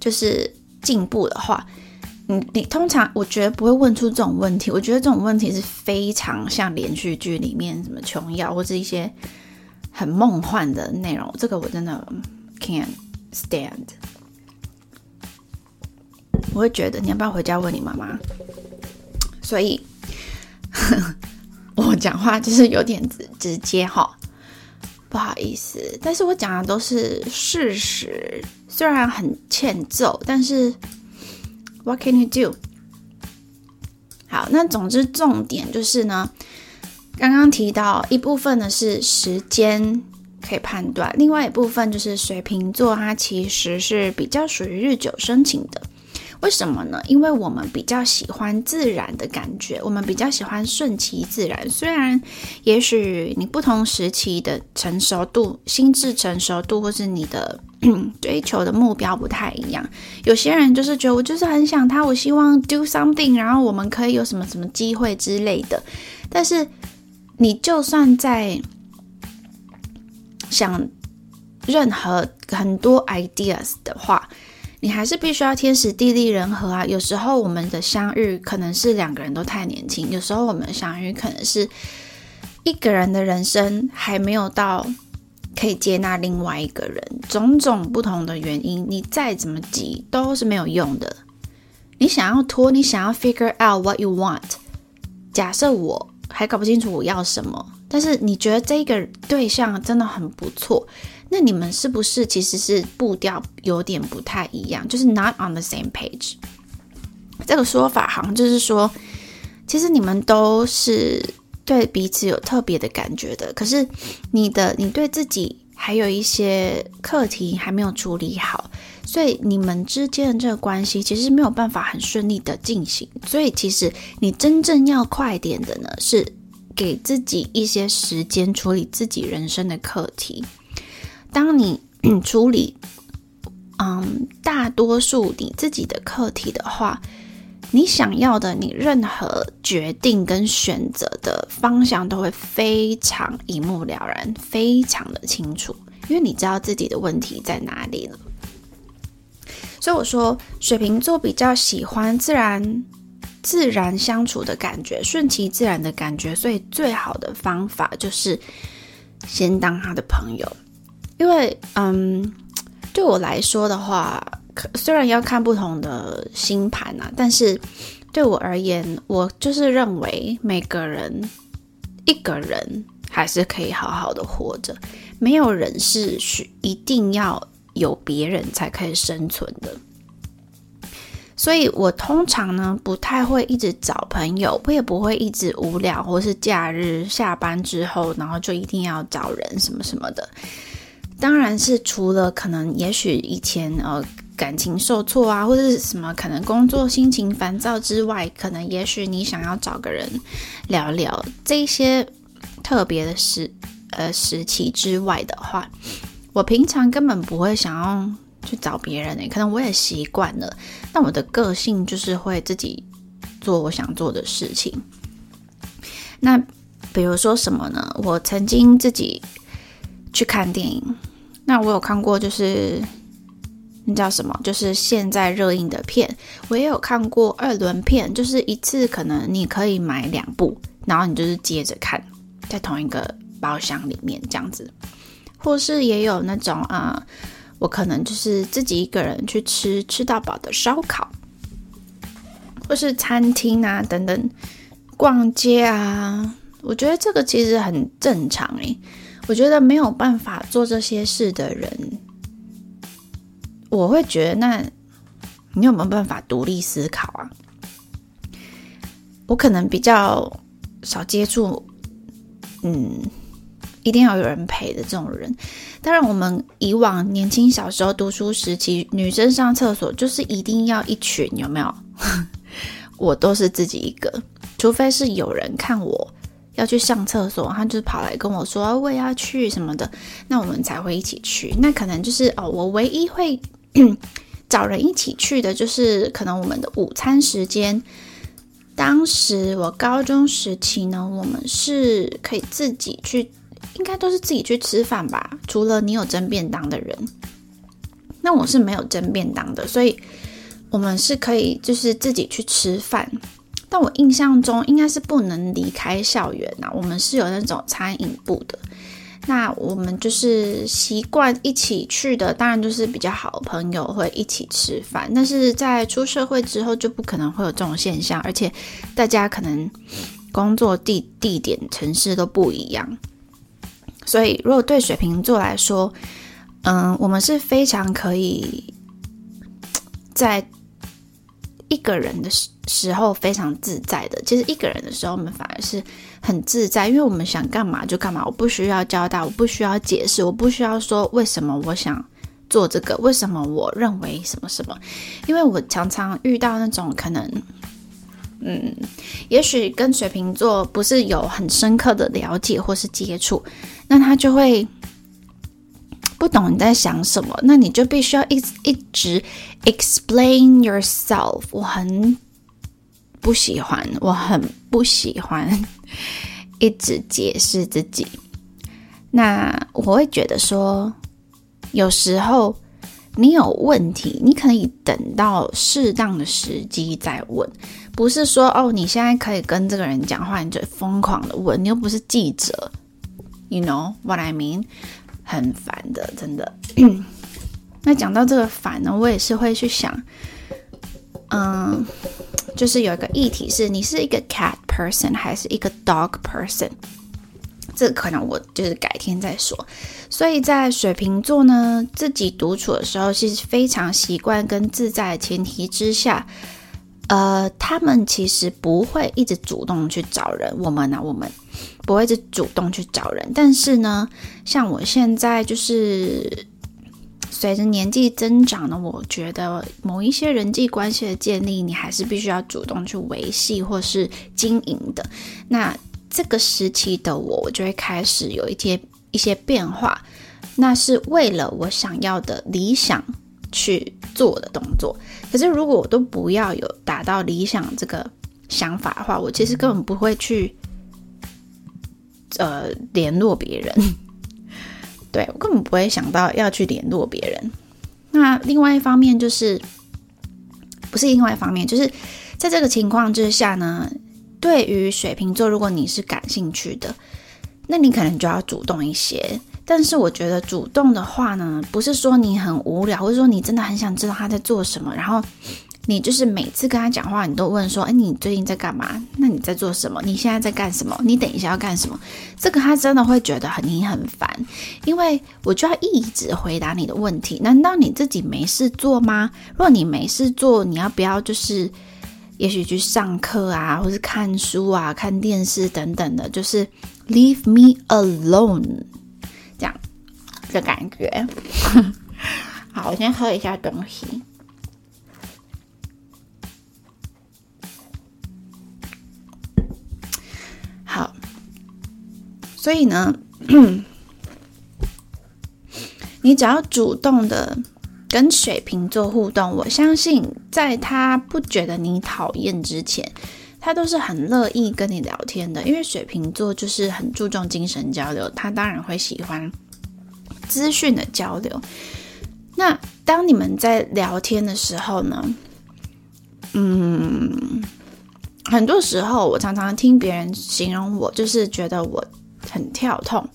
[0.00, 1.66] 就是进步的话，
[2.28, 4.70] 你你通常我觉得不会问出这种问题。
[4.70, 9.12] 我觉得这种问题是非常像连续剧里面什么琼瑶或者一些。
[9.90, 12.06] 很梦幻的内容，这个我真的
[12.60, 12.86] can't
[13.32, 13.84] stand。
[16.54, 18.16] 我会觉得你要不要回家问你妈妈？
[19.42, 19.80] 所以
[21.86, 24.10] 我讲话就是有点直直接哈，
[25.08, 25.98] 不好意思。
[26.02, 30.74] 但是我讲的都是事实，虽然很欠揍，但是
[31.84, 32.54] what can you do？
[34.26, 36.30] 好，那总之重点就是呢。
[37.16, 40.02] 刚刚提到一部分呢是时间
[40.40, 45.82] 可以判断，另外一部分就是水瓶座，它其实是比较属于日久生情的。
[46.40, 47.00] 为什么呢？
[47.08, 51.68] 因为我们比较喜欢自然的感觉，我们比较喜欢顺其自然。
[51.70, 52.20] 虽然
[52.64, 57.60] 也许你不同时期的成熟度、心智成熟度，或是你的
[58.20, 59.88] 追求的目标不太一样。
[60.24, 65.82] 有些人就是觉得我就是很想他，我希望 do something，然后我们可以有什么什么机会之类的，
[66.28, 66.66] 但是。
[67.40, 68.60] 你就算在
[70.50, 70.88] 想
[71.68, 74.28] 任何很多 ideas 的话，
[74.80, 76.86] 你还是必须要天时地利人和啊。
[76.86, 81.68] 有时候我们的相遇可能是两个人都太年轻，有时候我们的相遇可能是
[82.64, 84.86] 一个人的人生还没有到
[85.56, 91.16] 可以接纳另外一个人，种种不同的原因，你再怎么急都是没有用的。
[91.98, 94.42] 你想要拖，你想要 figure out what you want。
[95.32, 96.10] 假设我。
[96.30, 100.86] 还搞不清楚我要什么，但是你觉得这个对象真的很不错，
[101.28, 104.86] 那你们是不是其实是步调有点不太一样？
[104.88, 106.34] 就是 not on the same page。
[107.46, 108.90] 这个说法好像就是说，
[109.66, 111.22] 其实你们都是
[111.64, 113.86] 对彼此有特别的感觉的，可是
[114.32, 118.70] 你的你对自己还有一些课题还没有处理好。
[119.04, 123.08] 所以你们之间的这个关系其实没有办法很顺利的进行。
[123.26, 126.26] 所以其实你真正要快点的呢，是
[126.76, 130.44] 给自己一些时间处理自己人生的课题。
[131.32, 131.80] 当你
[132.24, 132.76] 处理，
[133.78, 137.00] 嗯，大多数你自己的课题的话，
[137.70, 145.74] 你想要的，你任何决定跟选择的方向都会非常一目了然，非常的清楚，
[146.08, 148.18] 因为你知道自己的问题在哪里了。
[149.80, 152.84] 所以我说，水瓶座比较喜欢自然、
[153.42, 156.34] 自然相处的感觉，顺其自然的感觉。
[156.34, 158.38] 所以最好的方法就是
[159.26, 160.56] 先当他的朋友，
[161.18, 162.32] 因为，嗯，
[162.92, 164.20] 对我来说的话，
[164.74, 167.60] 虽然要看不同的星盘啊，但是
[168.12, 171.28] 对我而言，我就是认为每个人
[172.06, 174.74] 一个人还是可以好好的活着，
[175.18, 177.40] 没有人是需一定要。
[177.74, 179.72] 有别人才可以生存的，
[181.36, 190.28] 所以我通常呢不太会一直找朋友，我也不会一直无聊，或是假日下班之后，然后就一定要找人什么什么的。
[191.20, 194.02] 当然是除了可能，也许以前呃
[194.36, 200.08] 感情受挫啊，或者是什么可能工作心情烦躁之外，可能也许你想要找个人
[200.68, 202.06] 聊聊这些
[202.62, 203.50] 特别的时
[203.90, 205.68] 呃时期之外的话。
[206.32, 208.08] 我平常根本不会想要
[208.44, 210.56] 去找别人诶，可能我也习惯了。
[210.92, 212.84] 但我的个性就是会自己
[213.40, 214.72] 做我想做的事情。
[216.20, 216.38] 那
[216.92, 217.92] 比如说什么呢？
[218.04, 219.20] 我曾经自己
[220.12, 220.96] 去看电影。
[221.48, 222.78] 那我有看过，就是
[223.86, 224.38] 那叫什么？
[224.44, 226.14] 就是现在热映的片。
[226.48, 232.04] 我也有看过二轮片，就是一次可能你可以买两部，然后你就是接着看，
[232.50, 234.70] 在同一个包厢里面这样子。
[235.38, 237.02] 或是也有那种啊，
[237.58, 241.10] 我可能就是自己一个人去吃吃到饱的烧烤，
[242.68, 244.30] 或是餐厅啊等等，
[244.98, 246.34] 逛街啊。
[246.60, 248.78] 我觉得这个其实很正常诶。
[249.28, 251.70] 我觉得没有办法做这些事的人，
[253.68, 254.64] 我会觉得那
[255.52, 257.30] 你有没有办法独立思考啊？
[259.26, 260.40] 我可能比较
[260.82, 261.62] 少接触，
[262.62, 263.02] 嗯，
[263.82, 265.36] 一定要有人陪的这种人。
[265.82, 271.74] 当然，我们以往年轻小时候读书时期，女生上厕所就是一定要一群，有没有？
[272.96, 274.22] 我都是自己一个，
[274.56, 276.14] 除非是有人看我。
[276.58, 279.88] 要去上厕所，他就跑来跟我说我也要去什么的，
[280.26, 281.54] 那我们才会一起去。
[281.60, 283.40] 那可能就是哦，我唯一会
[284.50, 287.80] 找人一起去的，就是可能我们的午餐时间。
[288.74, 293.30] 当时我高中时期呢，我们是可以自己去，
[293.74, 296.96] 应该都是自己去吃饭吧，除了你有蒸便当的人。
[298.20, 299.96] 那我是没有蒸便当的，所以
[300.70, 303.10] 我们是可以就是自己去吃饭。
[303.68, 306.70] 但我印象中应该是不能离开校园呐。
[306.74, 308.58] 我们是有那种餐饮部的，
[309.26, 315.10] 那我们就是习惯一起去的，当然就是比较好的朋友会一起吃饭。
[315.14, 318.52] 但是在出社会之后就不可能会有这种现象，而且
[318.94, 319.70] 大家可能
[320.32, 322.98] 工作地地点、城市都不一样。
[324.06, 325.92] 所以如果对水瓶座来说，
[326.62, 328.72] 嗯，我们是非常可以
[330.14, 330.46] 在。
[331.70, 335.82] 一个人的时时候非常自在的，其实一个人的时候我们反而是
[336.20, 342.04] 很自在，因为我们想干嘛就干嘛，我不需要交代，我不需要解释，我不需要说为什么我想
[342.48, 344.76] 做这个，为什么我认为什么什么，
[345.26, 347.42] 因为我常常遇到那种可能，
[348.40, 348.76] 嗯，
[349.28, 353.42] 也许跟水瓶座不是有很深刻的了解或是接触，
[353.88, 354.66] 那他就会。
[356.20, 359.22] 不懂你在想什么，那你就必须要一一直
[359.66, 361.42] explain yourself。
[361.52, 362.18] 我很
[363.20, 364.40] 不喜欢，我很
[364.70, 365.48] 不喜欢
[366.58, 368.06] 一直解释自己。
[369.10, 370.92] 那我会觉得说，
[371.72, 372.54] 有时候
[373.16, 377.48] 你有问题，你可以等到适当的时机再问，
[377.92, 382.70] 不是说哦，你现在可以跟这个人讲话，你就疯狂的问，你又不是记者。
[383.48, 384.64] You know what I mean？
[385.24, 386.54] 很烦的，真的。
[387.82, 390.02] 那讲到这个烦呢，我也是会去想，
[391.30, 391.86] 嗯，
[392.58, 396.68] 就是有一个议题是，你是一个 cat person 还是一个 dog person？
[397.76, 399.56] 这可能我就是改天再说。
[400.10, 406.26] 所以在水瓶座呢，自己独处的时候，是非常习惯跟自在的前提之下，
[407.06, 410.52] 呃，他们其实不会一直主动去找人。
[410.58, 411.30] 我们呢，我们。
[411.86, 414.06] 不会一直主动去找人，但是呢，
[414.44, 416.46] 像我现在就是
[417.40, 425.08] 随着年纪增长呢，我觉得某一些人际关系的建立，你还是必须要主动去维系或是经营的。
[425.46, 425.72] 那
[426.10, 428.80] 这个时期的我，我就会开始有一些
[429.12, 430.04] 一些变化，
[430.56, 433.00] 那是为了我想要的理想
[433.52, 434.96] 去做的动作。
[435.30, 438.04] 可是如果我都不要有达到理想这个
[438.48, 440.52] 想法的话，我其实根本不会去。
[442.36, 443.74] 呃，联络别人，
[445.10, 447.50] 对我根本不会想到要去联络别人。
[448.10, 449.60] 那另外一方面就是，
[450.90, 451.90] 不是另外一方面，就是
[452.36, 453.90] 在这个情况之下呢，
[454.40, 456.94] 对于水瓶座，如果你是感兴趣的，
[457.66, 459.40] 那你可能就要主动一些。
[459.64, 465.22] 但是我觉得主动的话呢，不是说你很无聊，或者说你真的很想知道他在做什么，然后。
[465.90, 469.02] 你就是每次跟他讲话，你都问说：“哎，你最近在干嘛？
[469.16, 470.02] 那你在做什么？
[470.04, 470.94] 你现在在干什么？
[471.02, 471.98] 你等一下要干什么？”
[472.38, 474.28] 这个他真的会觉得很你很烦，
[474.84, 477.40] 因为我就要一直回答你的问题。
[477.42, 479.30] 难道你自己没事做吗？
[479.52, 481.70] 如果你没事做，你要不要就是，
[482.36, 486.66] 也许去上课啊，或是看书啊、看电视等等的，就是
[487.08, 488.82] leave me alone
[489.56, 489.74] 这样
[490.52, 491.26] 的感觉。
[492.74, 494.06] 好，我先喝一下东西。
[500.90, 501.14] 好
[502.56, 503.14] 所以呢，
[506.22, 507.56] 你只要主动的
[508.08, 513.12] 跟水瓶座互动，我相信在他不觉得你讨厌之前，
[513.60, 515.62] 他都是很乐意跟你聊天的。
[515.64, 519.52] 因为水瓶座就是很注重精神交流，他当然会喜欢
[520.48, 521.60] 资讯的交流。
[522.56, 525.34] 那当你们在聊天的时候呢，
[526.54, 527.62] 嗯，
[528.48, 532.04] 很多时候我常常听别人形容我，就是觉得我
[532.50, 533.26] 很跳痛。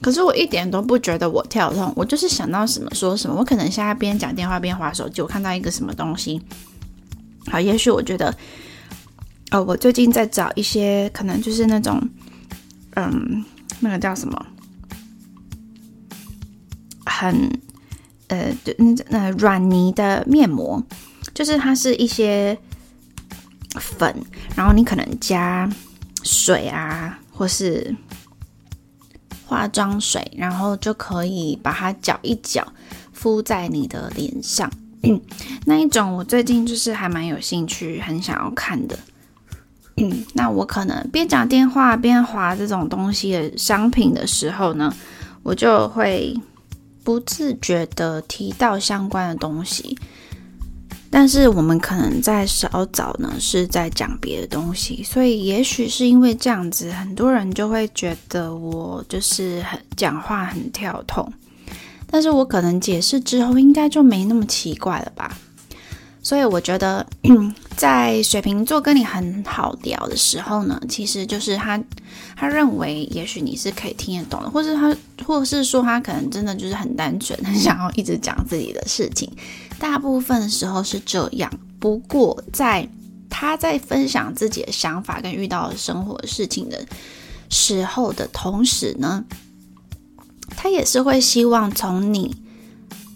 [0.00, 3.36] 可是我一点都不觉得我跳痛，我就是想到什么说什么。
[3.36, 6.40] 我可能现在边讲电话边划手机，我看到一个什么东西，
[7.50, 8.34] 好，也许我觉得，
[9.50, 12.00] 哦，我最近在找一些可能就是那种，
[12.94, 13.44] 嗯，
[13.80, 14.46] 那个叫什么，
[17.06, 17.50] 很，
[18.28, 20.82] 呃，对那那软泥的面膜，
[21.34, 22.56] 就是它是一些
[23.80, 24.14] 粉，
[24.54, 25.68] 然后你可能加
[26.22, 27.94] 水啊，或是。
[29.48, 32.66] 化妆水，然后就可以把它搅一搅，
[33.12, 34.68] 敷在你的脸上。
[35.66, 38.98] 那一种我最近就是还蛮有兴趣，很想要看的。
[40.34, 44.92] 那我可能边讲电话边划这种东西的商品的时候呢，
[45.44, 46.36] 我就会
[47.04, 49.96] 不自觉的提到相关的东西。
[51.10, 61.32] 但是我们可能在稍早呢是在讲别的东西，所以也许是因为这样子，很多人就会觉得我就是很讲话很跳痛。
[62.08, 65.36] 但是我可能解释之后，应该就没那么奇怪了吧？
[66.26, 67.06] 所以我觉得，
[67.78, 71.80] 在水瓶座跟你很好聊的时候呢，其实就是他
[72.34, 74.92] 他认为也许你是可以听得懂的，或是他，
[75.24, 79.30] 或是说他可能真的就是很单纯， 很想要一直讲自己的事情。
[79.78, 81.48] 大部分的时候是这样。
[81.78, 82.88] 不过在
[83.30, 86.84] 他在分享自己的想法跟遇到生活事情的
[87.50, 89.24] 时候的同时呢，
[90.56, 92.34] 他也是会希望从你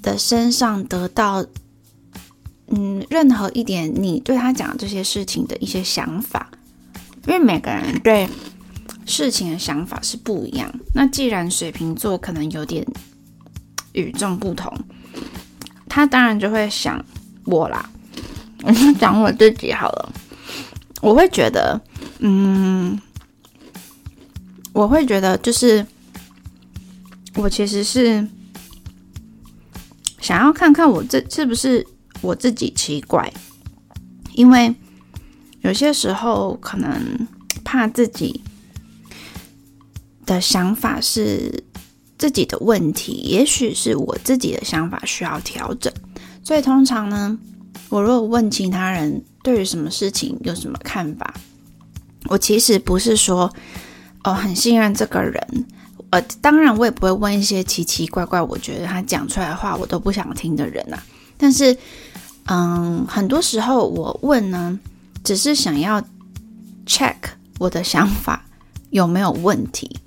[0.01, 1.45] 的身上得到。
[2.73, 6.49] 嗯，任何一点你对他讲这些事情的一些想法，
[7.27, 8.29] 因为每个人对
[9.05, 10.73] 事情的想法是不一样。
[10.95, 12.87] 那既然水瓶座可能有点
[13.93, 14.73] 与众不同，
[15.89, 17.05] 他当然就会想
[17.45, 17.91] 我啦。
[18.63, 20.13] 我就讲我自己好了，
[21.01, 21.81] 我会觉得，
[22.21, 22.97] 嗯，
[24.73, 25.85] 我会觉得就是
[27.35, 28.25] 我其实是
[30.21, 31.85] 想要看看我这是不是。
[32.21, 33.33] 我自己奇怪，
[34.35, 34.75] 因为
[35.63, 37.29] 有些时候可能
[37.65, 38.43] 怕自己
[40.25, 41.63] 的想法是
[42.19, 45.93] 自己的问题，也许是我自己的想法需要调整。
[46.43, 47.39] 所以通常呢，
[47.91, 51.35] 我如果问其他人对于什么事情有什么看法，
[52.25, 53.53] 我其实不是说
[54.25, 55.67] 哦很信任这个人，
[56.09, 61.03] 呃，当然我也不会问一些奇奇怪怪，我觉得他讲出来的话我都不想听的人啊。
[61.37, 61.77] 但是。
[62.53, 64.77] 嗯，很多时候我问呢，
[65.23, 66.03] 只是想要
[66.85, 67.15] check
[67.61, 68.45] 我的想法
[68.91, 70.01] 有没有问题，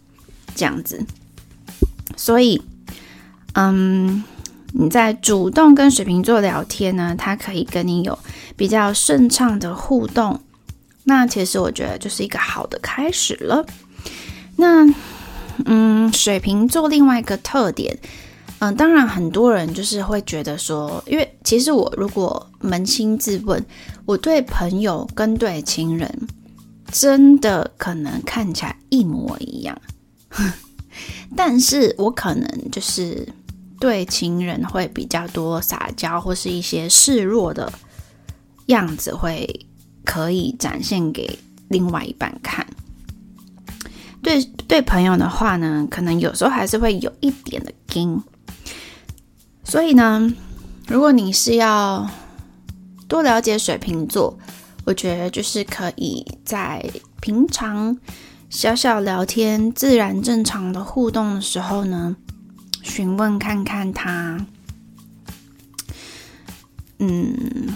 [0.54, 1.06] 这样子。
[2.18, 2.62] 所以，
[3.54, 4.22] 嗯，
[4.74, 8.20] 你在主动跟水瓶座聊天呢，他可以跟你有
[8.58, 10.42] 比较顺畅的互动。
[11.06, 13.66] 那其实我觉得就是一个好的开始了。
[14.58, 14.86] 那，
[15.64, 17.98] 嗯，水瓶座另外一个特点。
[18.64, 23.62] 嗯，当然，很多人就是会觉得说，因为其实我如果扪心自问，
[24.06, 26.10] 我对朋友跟对情人
[26.90, 29.78] 真的可能看起来一模一样，
[31.36, 33.28] 但是我可能就是
[33.82, 37.70] 对情人会比较多撒娇或是一些示弱的
[38.68, 39.68] 样子，会
[40.06, 41.38] 可以展现给
[41.68, 42.66] 另外一半看。
[44.22, 48.24] 对对朋友的话呢，可能有时候还是会有一点的惊。
[49.64, 50.32] 所以呢，
[50.88, 52.08] 如果你是要
[53.08, 54.38] 多了解水瓶座，
[54.86, 56.84] 我觉得就是可以在
[57.22, 57.98] 平常
[58.50, 62.16] 小小聊天、自然正常的互动的时候呢，
[62.82, 64.46] 询问看看他，
[67.00, 67.76] 嗯，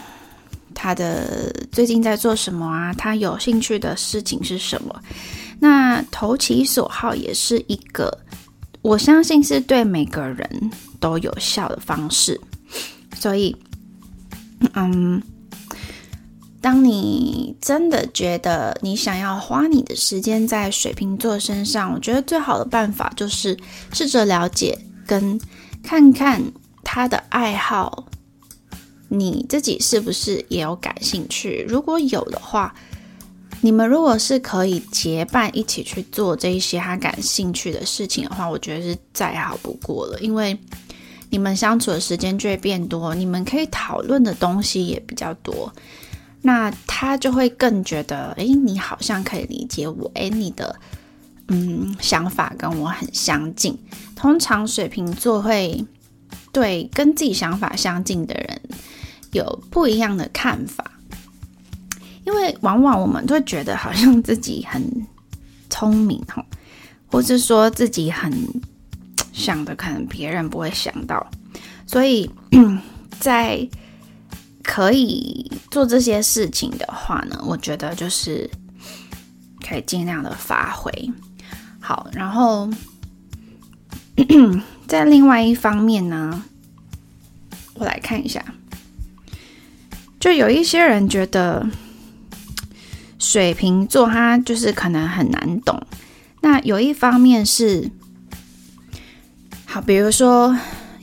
[0.76, 2.94] 他的最近在做什么啊？
[2.94, 4.94] 他有兴趣的事情是什么？
[5.60, 8.16] 那投其所好也是一个，
[8.82, 10.72] 我相信是对每个人。
[11.00, 12.40] 都有效的方式，
[13.20, 13.56] 所以，
[14.74, 15.22] 嗯，
[16.60, 23.56] 当你真的觉得你想要花你的时间在水瓶座身上，我觉得最好的办法就是
[23.94, 25.40] 试着了解跟
[25.84, 26.42] 看看
[26.84, 28.08] 他的爱好，
[29.08, 31.64] 你自己是不是也有感兴趣？
[31.70, 32.74] 如果有的话，
[33.62, 40.58] 你们如果是可以结伴一起去做这一些他感兴趣的事情的话，我觉得是再好不过了，因为。
[41.30, 45.74] 你们相处的时间就会变多，你们可以讨论的东西也比较多，
[46.42, 50.80] 那他就会更觉得，哎，你好像可以理解我，哎，你的
[51.48, 53.78] 嗯想法跟我很相近。
[54.16, 55.86] 通常水瓶座会
[56.52, 58.62] 对跟自己想法相近的人
[59.32, 60.92] 有不一样的看法，
[62.26, 65.06] 因为往往我们都会觉得好像自己很
[65.70, 66.24] 聪明，
[67.06, 68.32] 或是说自己很
[69.38, 71.26] 想的可能别人不会想到，
[71.86, 72.30] 所以
[73.22, 73.66] 在
[74.64, 78.50] 可以做这些事情的话呢，我觉得就是
[79.66, 80.92] 可以尽量的发挥
[81.80, 82.70] 好，然后。
[84.88, 86.44] 在另外一方面呢，
[87.76, 88.44] 我来看一下，
[90.20, 91.64] 就有一些人觉得
[93.20, 95.80] 水瓶座他就是可能很难懂。
[96.42, 97.92] 那有一方面是，
[99.86, 100.58] 比如说，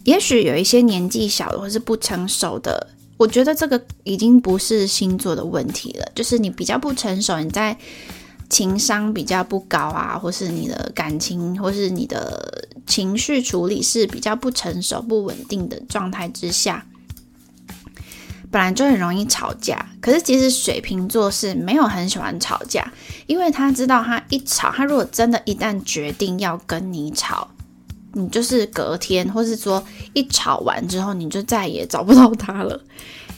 [0.04, 7.76] 也许有一些年纪小或是不成熟的，我觉得这个已经不是星座的问题了，就是你比较不成熟，你在。
[8.50, 16.84] 情商比较不高啊，或是你的感情，或是你的情绪处理是比较不成熟、不稳定的状态之下，
[18.50, 19.84] 本来就很容易吵架。
[20.00, 22.92] 可是其实水瓶座是没有很喜欢吵架，
[23.26, 27.48] 因为他知道他一吵，他如果真的一旦决定要跟你吵，
[28.14, 29.84] 你就是隔天，或是说
[30.14, 32.80] 一吵完之后，你就再也找不到他了，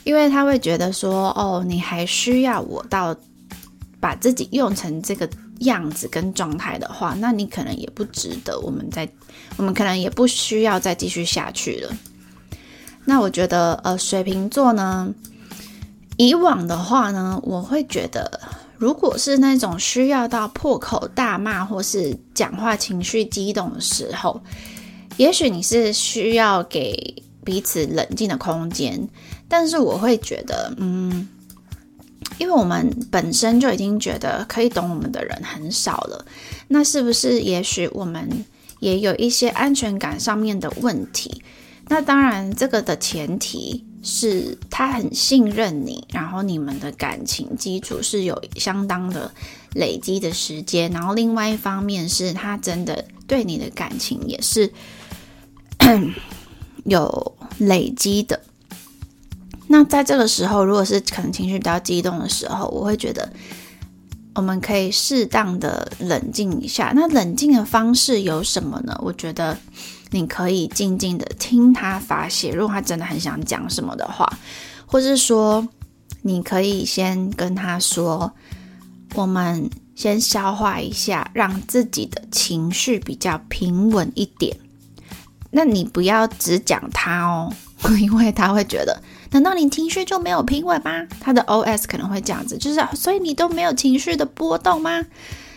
[0.04, 3.16] 因为他会觉得说，哦，你还需要我到。
[3.98, 5.28] 把自己用成这个
[5.60, 8.56] 样子跟状态的话，那你可能也不值得。
[8.60, 9.08] 我们在，
[9.56, 11.90] 我们可能也不需要再继续下去了。
[13.06, 15.12] 那我觉得，呃，水瓶座呢，
[16.18, 18.38] 以往的话呢，我会觉得，
[18.78, 24.40] 如果是那种需要到破口大骂或是讲话情绪激动的时候，
[25.16, 29.08] 也许你是需要给彼此冷静的空间。
[29.48, 31.28] 但是我会觉得，嗯。
[32.38, 36.22] 因为我们本身就已经觉得可以懂我们的人很少了，
[36.68, 38.44] 那是不是也许我们
[38.80, 41.42] 也有一些安全感上面的问题？
[41.88, 49.32] 那当然，这个的前提是他很信任你，然后你们的感情基础是有相当的
[49.74, 54.72] 累积的时间，然后另外一方面是他真的对你的感情也是
[56.84, 58.40] 有累积的。
[59.68, 63.28] 那在这个时候，如果是可能情绪比较激动的时候，我会觉得
[64.36, 66.92] 我们可以适当的冷静一下。
[66.94, 68.96] 那冷静的方式有什么呢？
[69.02, 69.58] 我觉得
[70.10, 74.30] 你可以静静的听他发泄，如果他真的很想讲什么的话，
[74.86, 75.66] 或是说
[76.22, 78.32] 你可以先跟他说，
[79.14, 84.56] 我们先消化一下，让自己的情绪比较平稳一点。
[85.50, 87.52] 那你不要只讲他哦，
[87.98, 89.02] 因为他会觉得。
[89.32, 91.06] 难道你情绪就没有平稳吗？
[91.20, 95.04] 他的 OS 可能会这样子，就是所以你都没有情绪的波动吗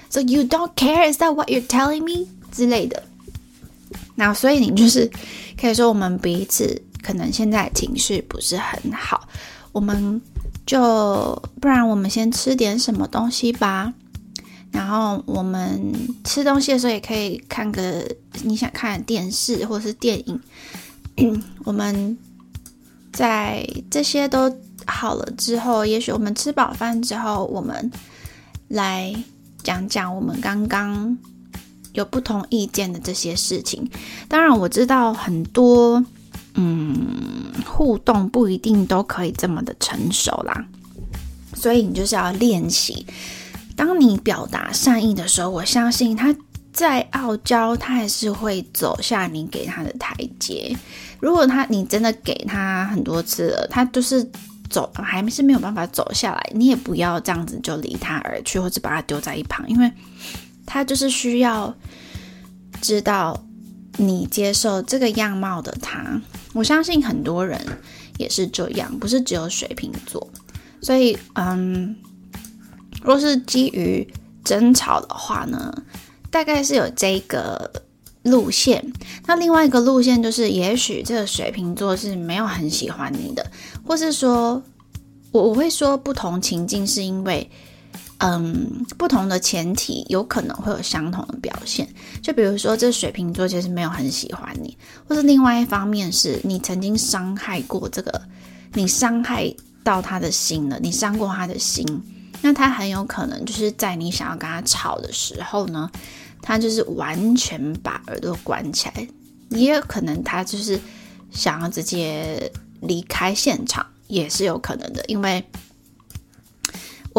[0.09, 1.11] ？So you don't care?
[1.11, 2.27] Is that what you're telling me?
[2.51, 3.03] 之类的。
[4.19, 5.09] 那所以你就是
[5.57, 9.27] 可以说我们彼此可能现在情绪不是很好，
[9.71, 10.21] 我们
[10.65, 13.93] 就不然我们先吃点什么东西吧。
[14.71, 15.91] 然后我们
[16.23, 18.05] 吃东西的时候也可以看个
[18.43, 20.39] 你想看的电视或是电影。
[21.65, 22.17] 我们。
[23.11, 24.55] 在这些都
[24.85, 27.91] 好了之后，也许我们吃饱饭之后，我们
[28.67, 29.13] 来
[29.63, 31.17] 讲讲我们刚刚
[31.93, 33.89] 有不同意见的这些事情。
[34.27, 36.03] 当然，我知道很多，
[36.55, 40.65] 嗯，互动不一定都可以这么的成熟啦，
[41.53, 43.05] 所以你就是要练习。
[43.75, 46.35] 当你表达善意的时候，我相信他
[46.73, 50.75] 再傲娇，他还是会走下你给他的台阶。
[51.19, 54.29] 如果他你真的给他很多次了，他就是
[54.69, 59.91] 走还是没有办法走下来，你也不要这样子就离他而去，或者把他丢在一旁，因为
[60.69, 61.75] 他就是需要
[62.79, 63.43] 知道
[63.97, 66.21] 你接受这个样貌的他。
[66.53, 67.59] 我相信很多人
[68.17, 70.29] 也是这样，不是只有水瓶座。
[70.81, 71.95] 所以，嗯，
[73.01, 74.07] 若是基于
[74.43, 75.73] 争吵的话呢，
[76.29, 77.71] 大概是有这个。
[78.23, 78.85] 路线，
[79.27, 83.49] 那另外一个路线就是，也许这个水瓶座是没有很喜欢你的，
[83.87, 84.61] 或是说，
[85.31, 87.49] 我我会说不同情境是因为，
[88.19, 91.87] 嗯，不同的前提有可能会有相同的表现。
[92.21, 98.21] 就比如说，这水瓶座其实没有很喜欢你，或是另外一方面是你曾经伤害过这个，
[98.73, 99.53] 你伤害
[99.83, 101.85] 到他的心了，你伤过他的心，
[102.41, 105.89] 那他很有可能就是在你想要跟他吵的时候呢。
[106.41, 109.05] 他就是完全把耳朵关起来，
[109.49, 110.79] 也有可能他就是
[111.31, 112.49] 想要直接
[112.79, 115.03] 离开现场，也是有可能的。
[115.07, 115.43] 因为，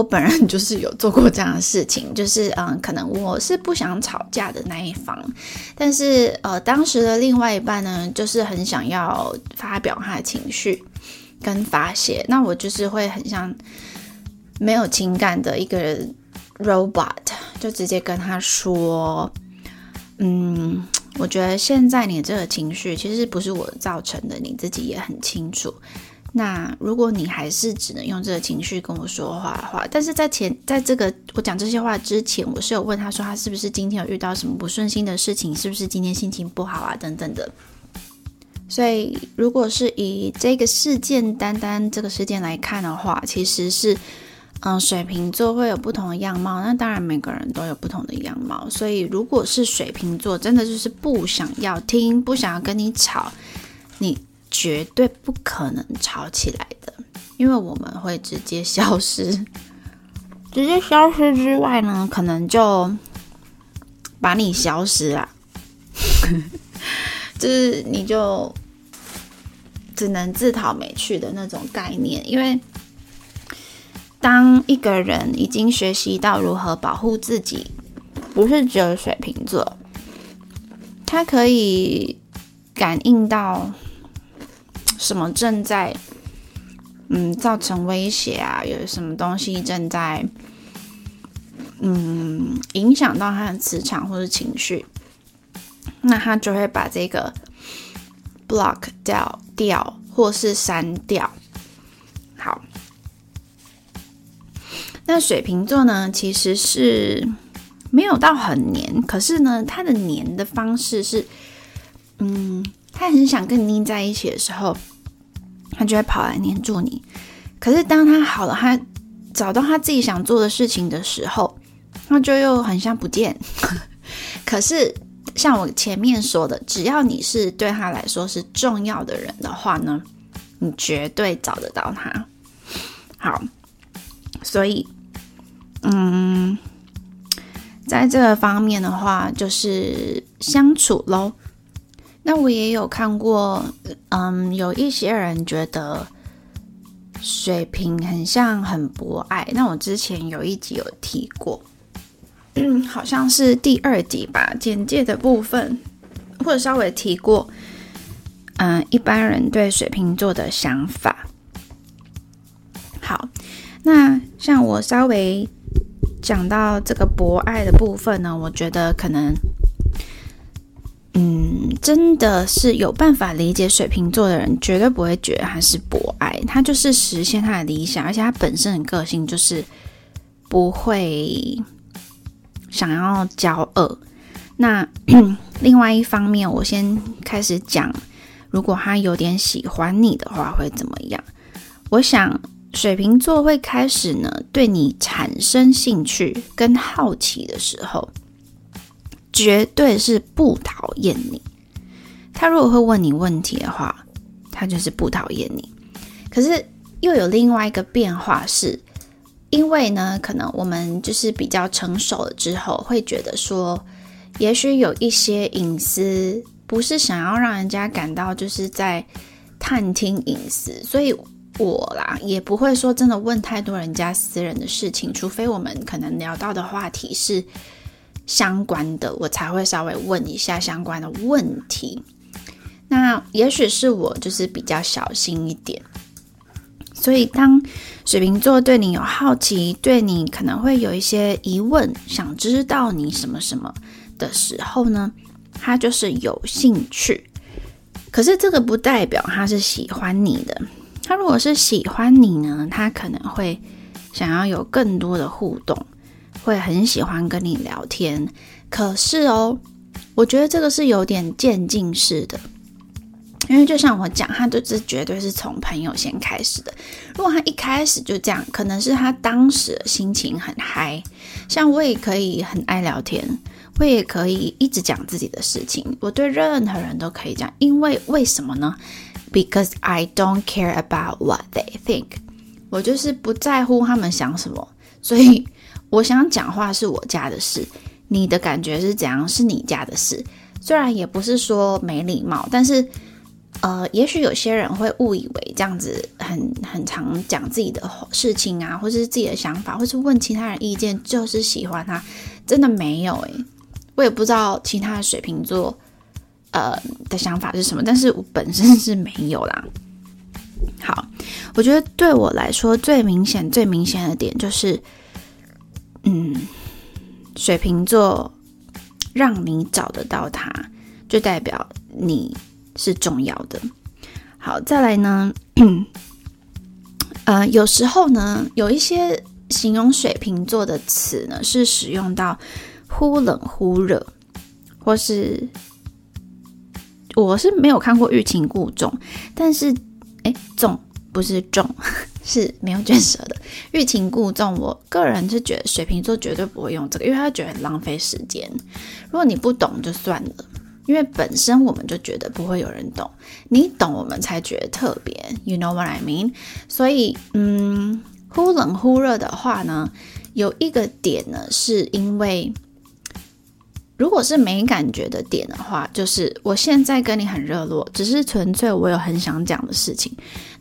[0.01, 5.14] 我本人 就是有做过这样的事情，就是嗯，可能我是不想吵架的那一方，
[5.74, 10.82] 但是呃，当时的另外一半呢，就是很想要发表他的情绪
[11.42, 13.55] 跟发泄，那我就是会很像
[14.59, 15.98] 没有情感的一个
[16.59, 17.11] robot，
[17.61, 19.30] 就直接跟他说，
[20.16, 20.82] 嗯，
[21.18, 25.74] 我觉得现在你这个情绪其实不是我造成的，你自己也很清楚。
[26.33, 37.51] 那如果你还是只能用这个情绪跟我说话的话，但是在前在这个我讲这些话之前，我是有问他说他是不是今天有遇到什么不顺心的事情，是不是今天心情不好啊等等的。
[38.68, 43.97] 所以如果是以这个事件单单这个事件来看的话，其实是
[44.61, 48.70] 嗯水瓶座会有不同的样貌，那当然每个人都有不同的样貌。
[48.70, 53.33] 所以如果是水瓶座，真的就是不想要听，不想要跟你吵，
[53.99, 54.16] 你。
[54.51, 56.92] 绝对不可能吵起来的，
[57.36, 59.44] 因为我们会直接消失。
[60.53, 62.90] 直接消失之外呢，可能就
[64.20, 65.28] 把你消失了，
[67.38, 68.53] 就是你就
[69.94, 72.28] 只能自讨没趣的那种概念。
[72.28, 72.59] 因为
[74.20, 77.70] 当一个人已经学习到如何保护自己，
[78.34, 79.76] 不是只有水瓶座，
[81.07, 82.18] 他可以
[82.74, 83.72] 感应到。
[85.01, 85.96] 什么正在
[87.09, 88.62] 嗯造成威胁啊？
[88.62, 90.22] 有什么东西正在
[91.80, 94.84] 嗯影响到他的磁场或者情绪？
[96.03, 97.32] 那他就会把这个
[98.46, 101.30] block 掉掉，或是删掉。
[102.36, 102.61] 好，
[105.07, 107.26] 那水瓶座呢，其实是
[107.90, 111.26] 没有到很黏，可是呢，它的黏的方式是
[112.18, 112.62] 嗯。
[112.93, 114.76] 他很想跟你腻在一起的时候，
[115.72, 117.03] 他就会跑来黏住你。
[117.59, 118.78] 可是当他好了，他
[119.32, 121.59] 找到他自己想做的事情的时候，
[122.09, 123.38] 那就又很像不见。
[124.45, 124.95] 可是
[125.36, 130.03] 像我前面说的，只要你是对他来说是重要的人的话呢，
[130.59, 132.26] 你绝对找得到他。
[133.16, 133.43] 好，
[134.43, 134.86] 所以，
[135.82, 136.57] 嗯，
[137.86, 141.32] 在这个方面的话，就是相处喽。
[142.31, 143.64] 那我也有看过，
[144.11, 146.07] 嗯，有一些人觉得
[147.20, 149.49] 水瓶很像很博爱。
[149.53, 151.61] 那我之前有一集有提过，
[152.55, 155.76] 嗯好像是第二集吧，简介的部分，
[156.45, 157.49] 或者稍微提过，
[158.59, 161.26] 嗯，一般人对水瓶座的想法。
[163.01, 163.28] 好，
[163.83, 165.49] 那像我稍微
[166.22, 169.35] 讲到这个博爱的部分呢，我觉得可能。
[171.14, 179.64] 嗯，真的是有办法理解水瓶座的人，绝对不会觉得他是博爱，他就是实现他的理想，而且他本身的个性就是
[180.48, 181.61] 不会
[182.70, 183.98] 想要骄傲。
[184.56, 184.86] 那
[185.61, 187.92] 另外一方面，我先开始讲，
[188.50, 191.22] 如果他有点喜欢你的话，会怎么样？
[191.90, 192.40] 我想
[192.72, 198.08] 水瓶座会开始呢，对你产生兴趣跟好奇的时候。
[199.33, 201.41] 绝对是不讨厌你。
[202.33, 204.05] 他如果会问你问题的话，
[204.50, 205.68] 他就是不讨厌你。
[206.30, 206.64] 可是
[207.00, 208.80] 又有另外一个变化，是
[209.50, 213.84] 因为呢，可能我们就是比较成熟了之后，会觉得说，
[214.38, 219.04] 也许有一些隐私不是想要让人家感到就是在
[219.59, 221.14] 探听隐私，所以
[221.59, 227.45] 我啦也不会说真的问太多人家私人的事情，除非我们可能聊到的话题是。
[228.30, 232.00] 相关的，我才会稍微问一下相关的问题。
[232.86, 235.82] 那也许是我就是比较小心一点，
[236.94, 237.61] 所以当
[238.04, 243.74] 水瓶座对你有好奇，对你可能会有一些疑问，想知道你什么什么
[244.16, 245.11] 的时候呢，
[245.52, 247.28] 他就是有兴趣。
[248.12, 250.62] 可是这个不代表他是喜欢你的。
[251.02, 253.61] 他如果是喜欢你呢，他可能会
[254.12, 255.76] 想要有更多的互动。
[256.42, 258.29] 会很喜欢跟你聊天，
[258.68, 259.58] 可是哦，
[260.14, 262.41] 我觉得这个是有点渐进式的，
[263.49, 266.72] 因为就像我讲，他这绝对是从朋友先开始的。
[267.17, 271.03] 如果他一开始就这样，可能是他当时心情很嗨。
[271.49, 273.38] 像我也可以很爱聊天，
[273.79, 278.75] 我也可以一直讲自己的事情，我对任何人都可以讲，因为为什么呢
[279.33, 282.07] ？Because I don't care about what they think，
[282.71, 284.68] 我就是不在乎他们想什么，
[285.03, 285.46] 所以。
[285.91, 287.67] 我想讲话是我家的事，
[288.08, 290.25] 你的感觉是怎样是你家的事。
[290.61, 292.87] 虽然也不是说没礼貌，但是
[293.61, 302.03] 呃，也许有些人会误以为这样子很很常讲自己的事情啊，或是自己的想法，或是问其他人意见，就是喜欢他，
[302.46, 303.34] 真的没有诶，
[303.96, 305.76] 我也不知道其他的水瓶座
[306.53, 306.75] 呃
[307.08, 309.64] 的想法是什么，但是我本身是没有啦。
[310.80, 311.07] 好，
[311.54, 314.80] 我觉得对我来说最明显、最明显的点就是，
[316.05, 316.35] 嗯，
[317.37, 318.33] 水瓶座
[319.13, 320.51] 让你找得到他，
[321.09, 322.37] 就代表你
[322.77, 323.61] 是重要的。
[324.39, 325.33] 好，再来呢，
[327.25, 332.39] 呃，有时候呢，有一些形容水瓶座的词呢，是使用到
[332.89, 334.07] 忽冷忽热，
[334.79, 335.49] 或是
[337.14, 338.93] 我是没有看过欲擒故纵，
[339.35, 339.75] 但是。
[340.22, 340.79] 哎，重
[341.13, 341.67] 不是重，
[342.30, 343.34] 是没有卷舌的。
[343.72, 348.48] 欲擒故纵，我个人是觉得水瓶座绝对不会用这个，因为他觉得很浪费时间。
[349.07, 350.32] 如果你不懂就算了，
[350.86, 353.11] 因为本身我们就觉得不会有人懂，
[353.48, 355.12] 你懂我们才觉得特别。
[355.44, 356.32] You know what I mean？
[356.68, 359.90] 所以，嗯，忽冷忽热的话呢，
[360.34, 362.52] 有一个点呢，是因为。
[364.01, 370.11] 如果是没感觉的点的话，就是我现在跟你很热络，只是纯粹我有很想讲的事情。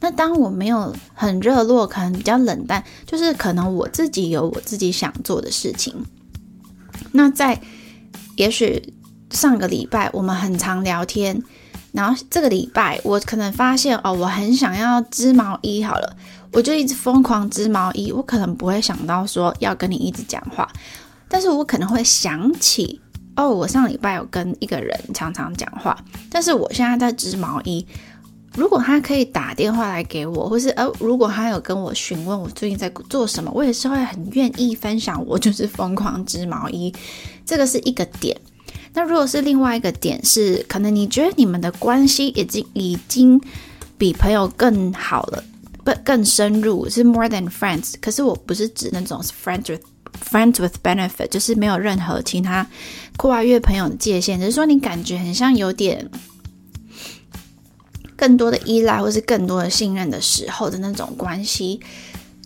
[0.02, 5.96] 那当我没有很热络，可能比较冷淡，就是可能我自己有我自己想做的事情。
[7.14, 7.58] 那在
[8.36, 8.94] 也许
[9.32, 11.42] 上个礼拜我们很常聊天，
[11.94, 16.18] 然后这个礼拜我可能发现哦，我很想要织毛衣，好了，
[16.52, 18.12] 我就一直疯狂织毛衣。
[18.12, 20.68] 我可能不会想到说要跟你一直讲话，
[21.30, 23.00] 但是我可能会想起。
[23.40, 25.98] 哦，我上礼拜有跟一个人常常讲话，
[26.30, 27.86] 但是我现在在织毛衣。
[28.54, 35.26] 如果他可以打电话来给我，或是呃，如果他有跟我询问我最近在做什么，我也是会很愿意分享。
[35.26, 36.94] 我就是疯狂织毛衣，
[37.46, 38.36] 这个是一个点。
[38.94, 43.40] 那如果是另外一个点，是可能你觉得你们的关系已经已经
[43.98, 45.42] 比朋友更好了，
[45.86, 47.94] 不更深入，是 more than friends。
[48.02, 49.80] 可是我不是指那种是 friends。
[50.24, 52.66] Friends with benefit 就是没有任何其他
[53.18, 56.10] 跨越朋友的界限，只是说你感觉很像有点
[58.16, 61.80] 更多的依赖，或是更多的信任的时候的那种关系。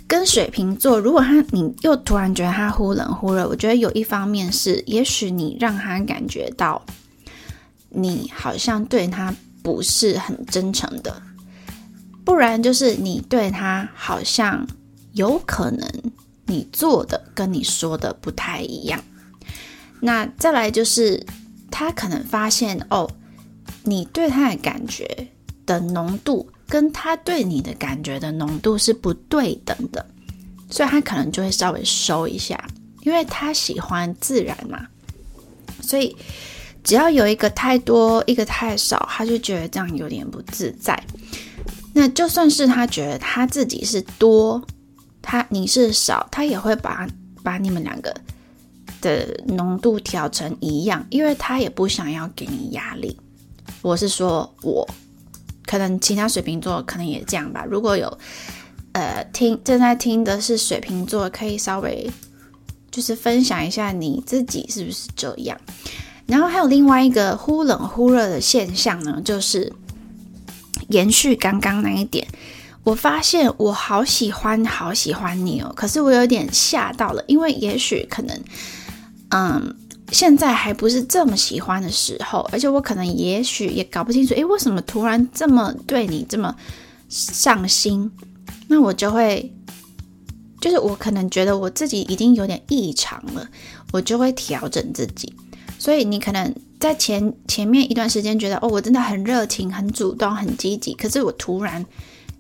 [0.06, 6.80] 跟水瓶座，如果他你又突然觉得他忽冷忽热，我觉得有一方面是，也许你让他感觉到
[7.90, 9.34] 你好像对他
[9.64, 11.20] 不是很真诚的，
[12.24, 14.68] 不然就是你对他好像
[15.14, 15.90] 有可能。
[16.46, 19.02] 你做的跟你说的不太一样，
[20.02, 21.26] 那再来就是
[21.72, 23.10] 他可能发现哦，
[23.84, 25.30] 你对他的感觉
[25.66, 30.06] 的浓度跟他对你的感觉的浓度是不对等的，
[30.70, 32.62] 所以他可能就会稍微收一下，
[33.04, 34.86] 因为他喜欢自然嘛，
[35.82, 36.16] 所以
[36.84, 41.02] 只要有一个太多，一个太少，他就觉得这样有点不自在。
[41.94, 44.62] 那就算是他觉得他自己是多。
[45.24, 47.08] 他你是少，他也会把
[47.42, 48.14] 把你们两个
[49.02, 53.18] 的浓度调成一样，因为他也不想要给你压力。
[53.82, 54.88] 我是说，我
[55.66, 57.66] 可能其他水瓶座可能也这样吧。
[57.68, 58.16] 如果有
[58.92, 62.10] 呃听正在听的是水瓶座，可以稍微
[62.92, 65.60] 就是分享一下你自己是不是这样。
[66.28, 69.72] 然后还有另外一个忽冷忽热的现象呢，就是
[70.90, 72.28] 延续刚刚那一点。
[72.84, 75.72] 我发现我好喜欢，好喜欢你哦！
[75.74, 78.38] 可是我有点吓到了，因为也许可能，
[79.30, 79.74] 嗯，
[80.12, 86.54] 现在还不是这么喜欢的时候，而且我可能也许也搞不清楚，诶，为什么突然这么对你这么
[87.08, 88.12] 上心？
[88.68, 89.54] 那我就会，
[90.60, 93.48] 就是我可能觉得我自己已经有点异常了，
[93.94, 95.34] 我就会调整自己。
[95.80, 101.86] 所以你可能在前前面一段时间觉得，哦，我真的很热情、很主动、很积极，可是我突然。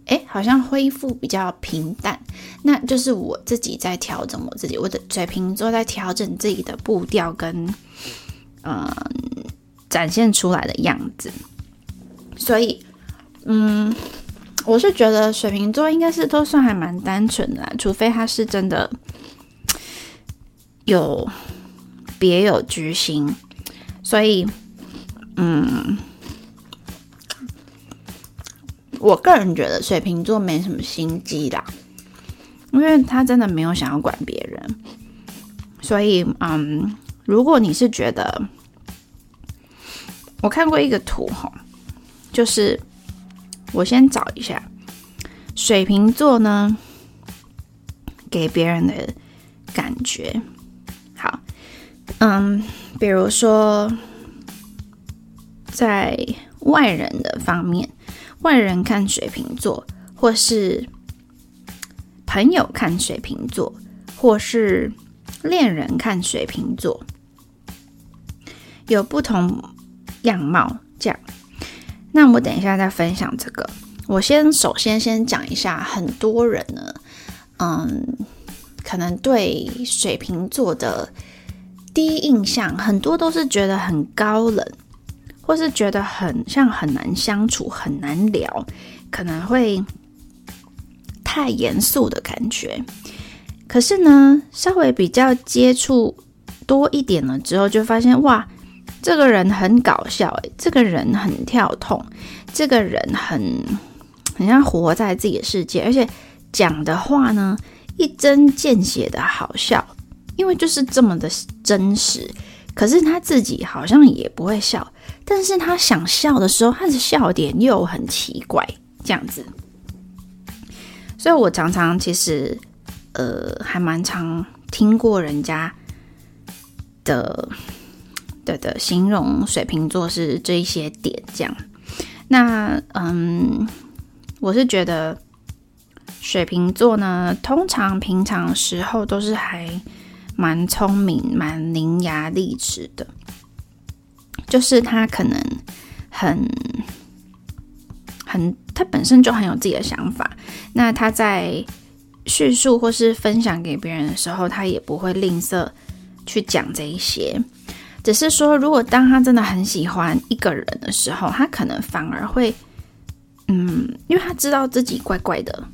[0.05, 2.19] 哎，好像恢复比较平淡，
[2.63, 7.73] 那就是我自己在调整我自己，我的水瓶座在调整自己的步调跟
[8.63, 8.85] 嗯
[9.89, 11.31] 展现出来的样子。
[12.35, 12.83] 所以，
[13.45, 13.95] 嗯，
[14.65, 18.89] 我是觉得水瓶座应该是都算还蛮单纯的，除非他是真的
[20.85, 21.25] 有
[22.19, 23.33] 别有居心。
[24.03, 24.45] 所以，
[25.37, 25.97] 嗯。
[29.03, 31.61] 我个人觉得水瓶座没什么心机啦，
[32.71, 34.75] 因为他真的没有想要管别人，
[35.81, 38.41] 所以嗯，如果你是觉得，
[40.41, 41.51] 我看过一个图哈，
[42.31, 42.79] 就是
[43.73, 44.63] 我先找一下
[45.53, 46.77] 水瓶座呢
[48.31, 48.93] 给别人的
[49.73, 50.41] 感觉，
[51.13, 51.37] 好，
[52.19, 52.63] 嗯，
[52.97, 53.91] 比如说
[55.65, 56.17] 在
[56.61, 57.89] 外人的方面。
[58.43, 60.87] 外人看水瓶座或是
[62.25, 63.73] 朋友看水瓶座，
[64.15, 64.91] 或是
[65.43, 67.03] 恋人看水瓶座，
[68.87, 69.61] 有不同
[70.21, 70.77] 样貌。
[70.99, 71.19] 这样，
[72.13, 73.69] 那我等一下再分享这个。
[74.07, 76.93] 我先首先先讲一下，很多人呢，
[77.57, 78.17] 嗯，
[78.83, 81.11] 可能对水瓶座的
[81.93, 84.65] 第一印象，很多都是觉得很高冷，
[85.43, 88.65] 或是觉得很像很难相处、很难聊，
[89.11, 89.83] 可能会
[91.23, 92.83] 太严肃的感觉。
[93.67, 96.17] 可是呢，稍微比较接触
[96.65, 98.47] 多一点了之后，就发现哇，
[99.01, 102.03] 这个人很搞笑，诶，这个人很跳痛，
[102.51, 103.63] 这个人很。
[104.35, 106.09] 很像活在自己的世界，而且
[106.51, 107.55] 讲的话呢
[107.97, 109.85] 一针见血的好笑，
[110.35, 111.29] 因为就是这么的
[111.63, 112.27] 真实。
[112.73, 114.91] 可是他自己好像也不会笑，
[115.25, 118.67] 但是他想笑的时候，他的笑点又很奇怪，
[119.03, 119.45] 这样子。
[121.17, 122.57] 所以我常常其实
[123.13, 125.73] 呃还蛮常听过人家
[127.03, 127.49] 的
[128.43, 131.55] 对的形容水瓶座是这一些点这样。
[132.27, 133.67] 那嗯。
[134.39, 135.17] 我是觉得
[136.19, 139.69] 水瓶座呢，通常平常时候都是还
[140.35, 143.07] 蛮聪明、蛮伶牙俐齿的，
[144.53, 145.41] 就是他可能
[146.11, 146.47] 很
[148.23, 150.29] 很，他本身就很有自己的想法。
[150.73, 151.65] 那他在
[152.27, 155.67] 叙述或是分享给别人的时候，他也不会吝啬
[156.27, 157.41] 去讲这一些。
[158.03, 162.53] 只是说，如果当他真的很喜欢一个人的时候，他可能反而会。
[163.47, 165.67] 嗯，因为他知道自己怪怪的，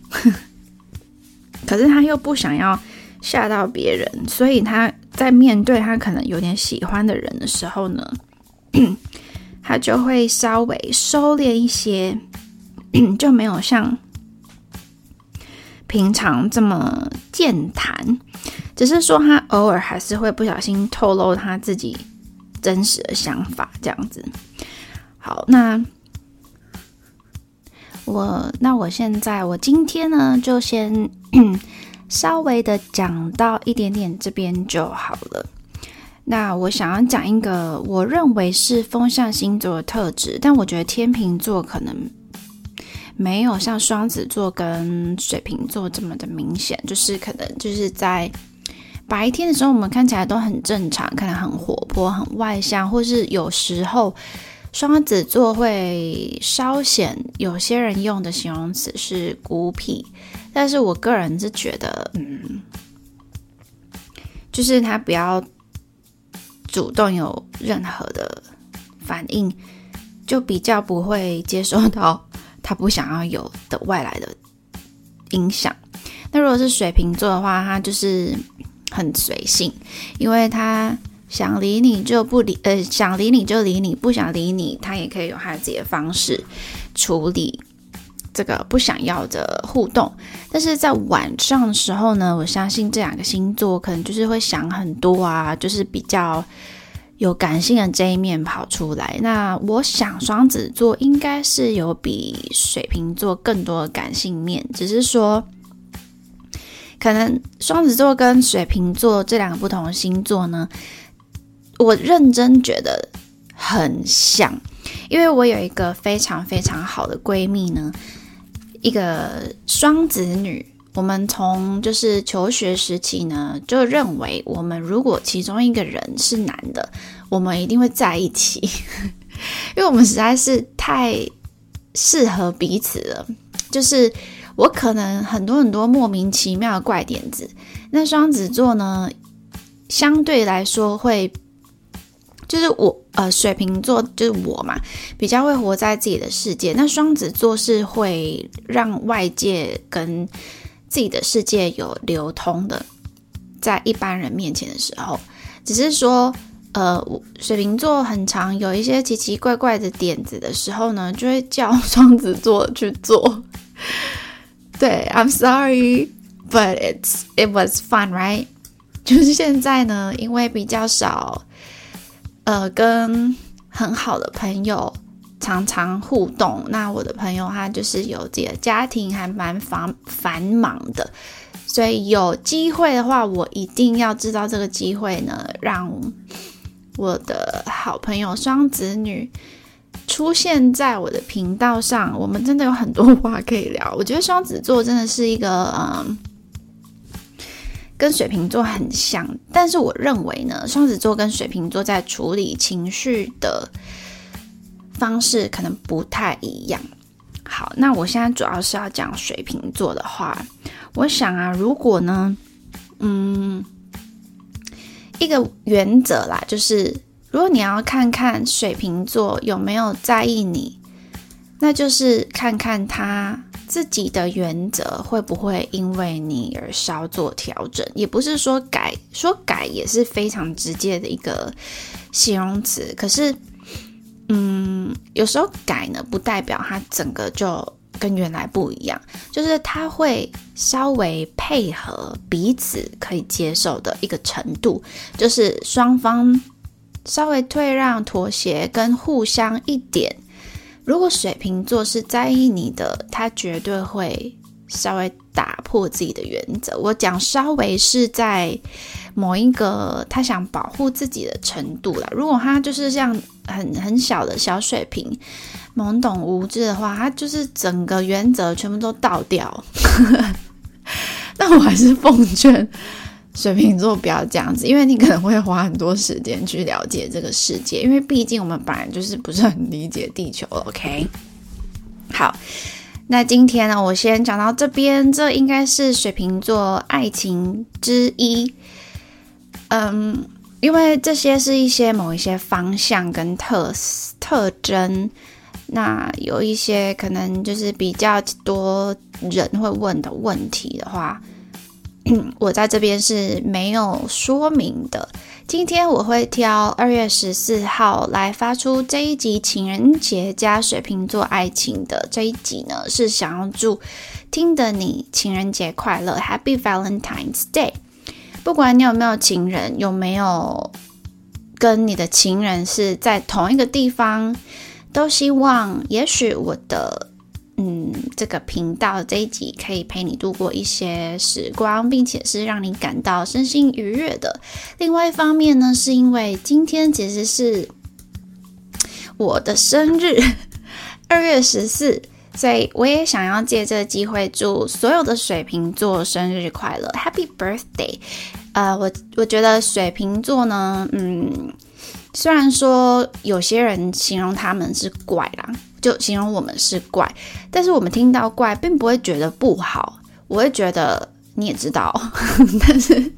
[1.68, 2.80] 可是他又不想要
[3.22, 8.02] 吓到别人，所以他在面对他可能有点喜欢的人的时候呢，
[9.64, 12.18] 他就会稍微收敛一些，
[13.18, 13.98] 就没有像
[15.88, 18.20] 平常这么健谈。
[18.76, 21.98] 只是说他偶尔还是会不小心透露他自己
[22.62, 24.24] 真实的想法，这样子。
[25.18, 25.84] 好，那。
[28.06, 31.08] 我那我现在我今天呢就先
[32.10, 35.46] 稍微的讲到一点点这边就好了。
[36.32, 41.96] 那我想要讲一个我认为是风象星座的特质，但我觉得天秤座可能
[43.16, 48.32] 没有像双子座跟水瓶座这么的明显，就是可能就是在
[49.08, 54.16] 白天的时候我们看起来都很正常，可能很活泼、很外向，或是有时候。
[54.72, 60.06] 双子座会稍显有些人用的形容词是孤僻，
[60.54, 62.62] 但是我个人是觉得，嗯，
[64.52, 65.44] 就是他不要
[66.72, 68.44] 主动有任何的
[69.00, 69.54] 反应，
[70.26, 72.24] 就比较不会接收到
[72.62, 74.28] 他不想要有的外来的
[75.32, 75.76] 影响。
[76.32, 78.36] 那如果是水瓶座的话，他就是
[78.92, 79.74] 很随性，
[80.18, 80.98] 因为他。
[81.30, 86.44] 想理你就不理，呃，想理你就理你，不想理你，他也可以有他自己的方式
[86.96, 87.60] 处理
[88.40, 90.10] 这个不想要的互动。
[90.50, 96.42] 但是在晚上的时候呢，我相信这两个星座可能就是会想很多啊，就是比较
[97.18, 99.20] 有感性的这一面跑出来。
[99.22, 105.46] 那我想双子座应该是有比水瓶座更多的感性面，只是说
[106.98, 110.70] 可能双子座跟水瓶座这两个不同的星座呢。
[111.78, 113.10] 我认真觉得
[113.54, 114.58] 很像，
[115.10, 117.90] 因为我有一个非常非常好的闺蜜呢，
[118.82, 120.66] 一个双子女。
[120.96, 126.92] 我们从就是求学时期呢，就认为我们如果其中一个人是男的，
[127.30, 128.60] 我们一定会在一起，
[129.78, 131.16] 因为我们实在是太
[131.94, 133.26] 适合彼此了。
[133.72, 134.12] 就是
[134.56, 137.50] 我可能很多很多莫名其妙的怪点子，
[137.92, 139.10] 那双子座呢，
[139.90, 141.32] 相对来说会。
[142.50, 144.76] 就是我，呃，水瓶座就是我嘛，
[145.20, 146.74] 比较会活在自己的世界。
[146.74, 150.28] 那双子座是会让外界跟
[150.90, 152.84] 自己的世界有流通的，
[153.62, 155.20] 在一般人面前的时候，
[155.64, 156.34] 只是说，
[156.74, 157.00] 呃，
[157.40, 163.44] 水瓶座很常有一些奇奇怪怪的点子的时候呢，就会叫 双子座去做。
[164.80, 166.10] 对，I'm sorry,
[166.50, 168.48] but it's it was fun, right？
[169.06, 171.44] 就是现在呢，因为比较少。
[172.50, 173.36] 呃，跟
[173.68, 174.92] 很好的朋友
[175.40, 176.66] 常常互动。
[176.70, 181.08] 那我的朋友他就是有自己的家庭，还蛮繁繁忙的，
[181.68, 185.94] 所以有机会的话，我一定要知道这个机会呢，让
[186.98, 189.32] 我的好朋友双子女
[190.08, 193.94] 出现在我的频道上，我们真的有很多话可以聊。
[193.96, 196.18] 我觉得双子座真的是一个嗯，
[198.00, 203.70] 跟水瓶座很像，但是我认为呢，双子座跟水瓶座在处理情绪的
[204.94, 206.80] 方式可能不太一样。
[207.44, 210.42] 好，那我现在主要是要讲水瓶座的话，
[210.96, 212.38] 我想啊，如果呢，
[213.00, 213.66] 嗯，
[215.20, 216.96] 一个原则啦，就是
[217.32, 220.80] 如果你要看看水瓶座有没有在意你，
[221.60, 231.54] 那就是看看他自己的原则会不会因为你而稍作调整，也不是说改，说改也是非常直接的一个
[232.12, 233.34] 形容词，可是。
[234.32, 239.02] 嗯，有时候改呢，不代表它整个就跟原来不一样，
[239.32, 244.84] 就是它会稍微配合彼此可以接受的一个程度，
[245.18, 246.40] 就是双方
[247.06, 250.16] 稍微退让、妥协跟互相一点。
[250.84, 254.38] 如果水瓶座是在意你的，他绝对会
[254.68, 256.78] 稍微打破自己的原则。
[256.80, 258.60] 我讲稍微是在。
[259.16, 262.08] 某一个他想保护自己的程度了。
[262.12, 263.14] 如果他就是像
[263.48, 265.20] 很很小的小水瓶，
[265.76, 269.64] 懵懂无知的话，他就是整个原则全部都倒掉。
[271.36, 272.66] 但我还是奉劝
[273.36, 280.46] 水瓶座不要这样子，因为你可能会花很多时间去了解这个世界，因为毕竟我们本来就是不是很理解地球。
[280.50, 281.08] OK，
[282.12, 282.36] 好，
[283.08, 288.54] 那今天呢，我先讲到这边，这应该是水瓶座爱情之一。
[289.70, 290.26] 嗯，
[290.60, 293.72] 因为这些是一些某一些方向跟特
[294.20, 295.10] 特征，
[295.68, 298.96] 那有一些可能就是比较多
[299.30, 301.22] 人会问的问题的话，
[302.40, 305.10] 我在这边是没有说明的。
[305.48, 313.80] 今天我会挑二月十四号来发出这一集情人节加水瓶座爱情的这一集呢，是想要祝
[314.30, 317.74] 听的你情人节快乐，Happy Valentine's Day。
[318.44, 320.72] 不管你有没有情人，有没有
[321.58, 324.36] 跟你的情人是在同一个地方，
[324.94, 327.09] 都希望也许我的
[327.62, 334.40] 嗯这个频道这一集可以陪你度过一些时光，并且是让你感到身心愉悦的。
[334.78, 337.68] 另外一方面呢，是因为今天其实是
[339.18, 340.16] 我的生日，
[341.10, 342.02] 二月十四。
[342.36, 348.00] 所以我也想要借这个机会祝所有的水瓶座生日快乐，Happy Birthday！
[348.54, 351.52] 呃，我我觉得水瓶座呢，嗯，
[352.14, 355.52] 虽然说有些人形容他们是怪啦，
[355.82, 357.10] 就形容我们是怪，
[357.52, 361.94] 但是我们听到怪并不会觉得不好，我会觉得你也知道，
[362.68, 363.12] 但是。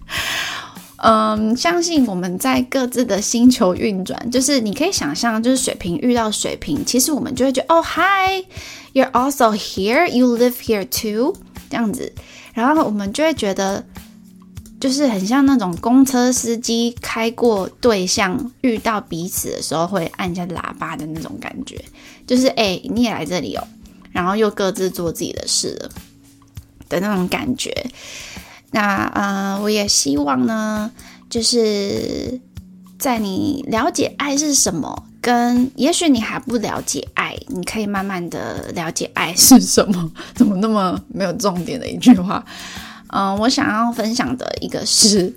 [1.04, 11.36] 嗯，相信我们在各自的星球运转，就是你可以想象，就是水瓶遇到水瓶，其实我们就会觉得，哦，Hi，you're also here，you live here too，
[11.72, 12.14] 这样子，
[12.54, 13.84] 然后我们就会觉得，
[14.80, 21.84] 就是很像那种公车司机开过对象遇到彼此的时候会按一下喇叭的那种感觉，
[22.32, 23.68] 就是哎，你也来这里哦，
[24.14, 25.90] 然后又各自做自己的事了
[26.88, 27.76] 的那种感觉。
[28.72, 30.90] 那呃，我也希望呢，
[31.30, 32.40] 就是
[32.98, 40.10] 在你了解爱是什么，跟也许你还不了解爱，你可以慢慢的了解爱是什么。
[40.34, 42.46] 怎么那么没有重点的一句话？
[43.08, 45.36] 嗯，我想要分享的一个是，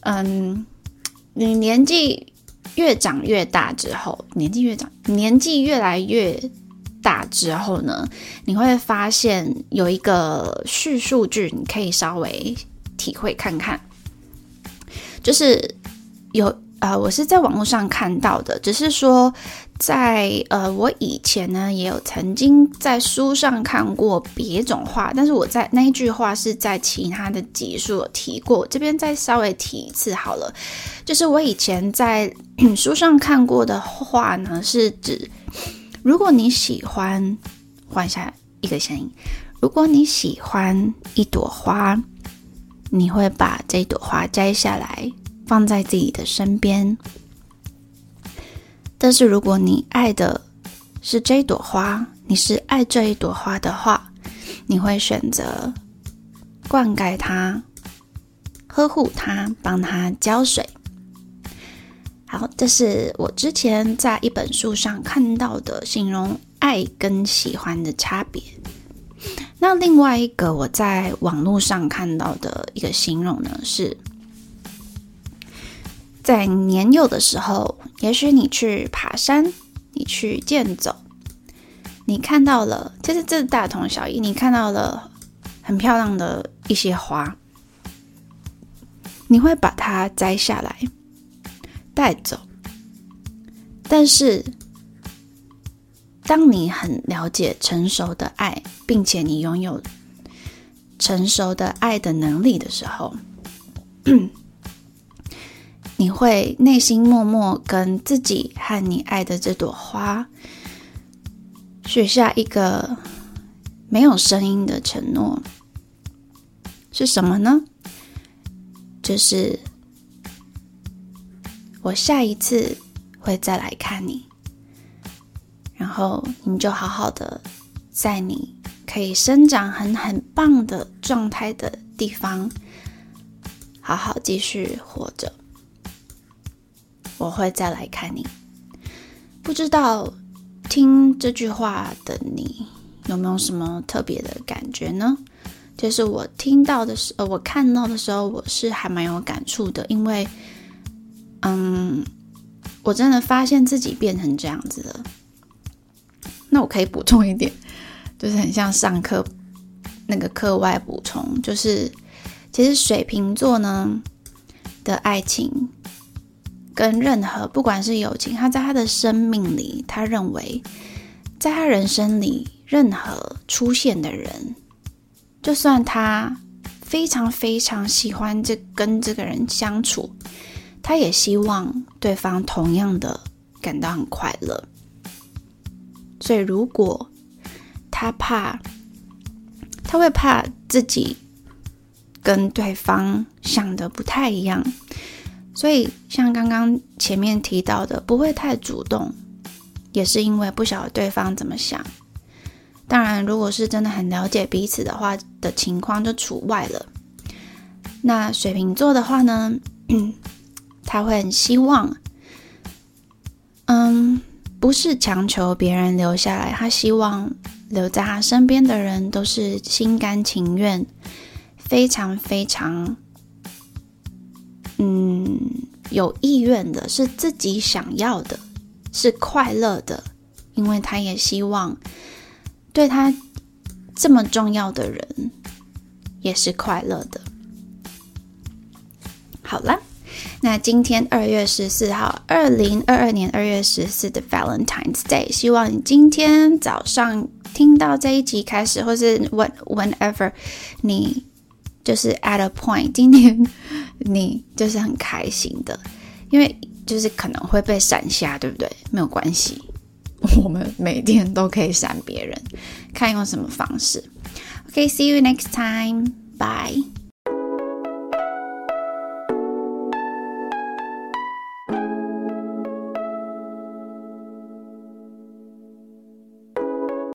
[0.00, 0.66] 嗯，
[1.32, 2.29] 你年纪
[2.76, 6.40] 越长越大之后，年纪越长，年纪越来越。
[7.02, 8.06] 大之后呢，
[8.44, 12.54] 你会发现有一个叙述句，你可以稍微
[12.98, 13.80] 体会看看。
[15.22, 15.76] 就是
[16.32, 19.32] 有呃，我是在网络上看到的，只是说
[19.78, 30.52] 在呃，我以前呢也有曾经在书上看过别种话，但是我在那一句话是在其他的集数有提过，这边再稍微提一次好了。
[31.04, 32.32] 就是我以前在
[32.74, 35.30] 书上看过的话呢，是指。
[36.02, 37.36] 如果你喜欢，
[37.86, 38.32] 换下
[38.62, 39.10] 一个声音。
[39.60, 42.02] 如果你喜欢一朵花，
[42.90, 45.12] 你会把这朵花摘下来，
[45.50, 46.96] 放在自己的身边。
[48.96, 50.40] 但是如果你爱的
[51.02, 54.12] 是这朵花，你是爱这一朵花的话，
[54.68, 55.74] 你会选择
[56.68, 57.60] 灌溉它、
[58.68, 60.64] 呵护它、帮它浇水。
[62.28, 68.40] 好，这是我之前在一本书上看到的形容爱跟喜欢的差别。
[69.58, 73.96] 那另外一个我在网络上看到的一个形容呢，是
[76.22, 79.52] 在年幼的时候，也许你去爬山，
[79.92, 80.96] 你去健走，
[82.04, 84.20] 你看到了，其实这大同小异。
[84.20, 85.10] 你看到了
[85.62, 87.36] 很漂亮的一些花，
[89.28, 90.76] 你会把它摘下来
[91.94, 92.38] 带走。
[93.84, 94.44] 但是，
[96.22, 99.82] 当你很了解成熟的爱，并且你拥有
[100.98, 103.16] 成熟的爱的能力的时候，
[106.00, 110.26] 你会内心默默跟自己和你爱的这朵花
[111.84, 112.96] 许下一个
[113.90, 115.42] 没有声音的承诺，
[116.90, 117.62] 是什么呢？
[119.02, 119.60] 就是
[121.82, 122.78] 我下一次。
[123.22, 124.24] 会再来看你，
[125.74, 127.38] 然后你就好好的
[127.90, 128.56] 在你
[128.86, 132.50] 可以生长很很棒的状态的地方，
[133.82, 135.30] 好好继续活着。
[137.20, 138.26] 我会再来看你。
[139.42, 140.12] 不知道
[140.68, 142.66] 听这句话的你
[143.06, 145.16] 有没有什么特别的感觉呢？
[145.76, 150.26] 就是我听到的时，候，我看到的时候，我是还蛮有感触的，因为，
[151.42, 152.04] 嗯。
[152.82, 155.04] 我真的发现自己变成这样子了。
[156.48, 157.52] 那我可以补充一点，
[158.18, 159.22] 就是很像上课
[160.06, 161.92] 那个课外补充，就是
[162.50, 164.00] 其实水瓶座呢
[164.82, 165.68] 的爱情
[166.80, 170.62] 跟任何不管是友情，他在他的生命里，他认为
[171.38, 174.54] 在他人生里任何出现的人，
[175.42, 176.34] 就算他
[176.80, 180.10] 非常非常喜欢这跟这个人相处。
[180.80, 183.20] 他也希望对方同样的
[183.60, 184.64] 感到很快乐，
[186.18, 187.10] 所以如果
[187.90, 188.58] 他怕，
[189.84, 191.14] 他会怕自己
[192.22, 194.64] 跟对方想的不太一样，
[195.60, 199.12] 所以像刚刚前面提到的，不会太主动，
[199.92, 201.84] 也是因为不晓得对方怎么想。
[202.88, 206.86] 当然，如果是真的很了解彼此的话的情况就除外了。
[208.00, 209.54] 那水瓶座的话呢？
[210.86, 211.94] 他会很希望，
[213.66, 214.18] 嗯，
[214.58, 217.30] 不是强求别人留下来，他希望
[217.68, 220.86] 留在他身边的人都是心甘情愿、
[221.58, 222.96] 非常非常，
[224.80, 225.38] 嗯，
[225.90, 228.38] 有意愿的，是自己想要的，
[228.92, 230.02] 是快乐的，
[230.54, 231.76] 因为他也希望
[232.72, 233.14] 对他
[233.94, 235.30] 这么重要的人
[236.22, 237.20] 也是快乐的。
[239.42, 239.78] 好了。
[240.42, 250.32] 那今天二月十四号，二零二二年二月十四的 Valentine's Day，希望你今天早上听到这一集开始，或是 when whenever
[250.80, 251.24] 你
[251.90, 253.36] 就是 at a point， 今天
[253.98, 255.76] 你就是很开心的，
[256.30, 256.56] 因为
[256.86, 258.70] 就是可能会被闪瞎，对不对？
[258.92, 259.60] 没有关系，
[260.44, 262.40] 我们每天都可以闪别人，
[262.94, 264.04] 看用什么方式。
[264.68, 266.99] OK，see you next time，bye。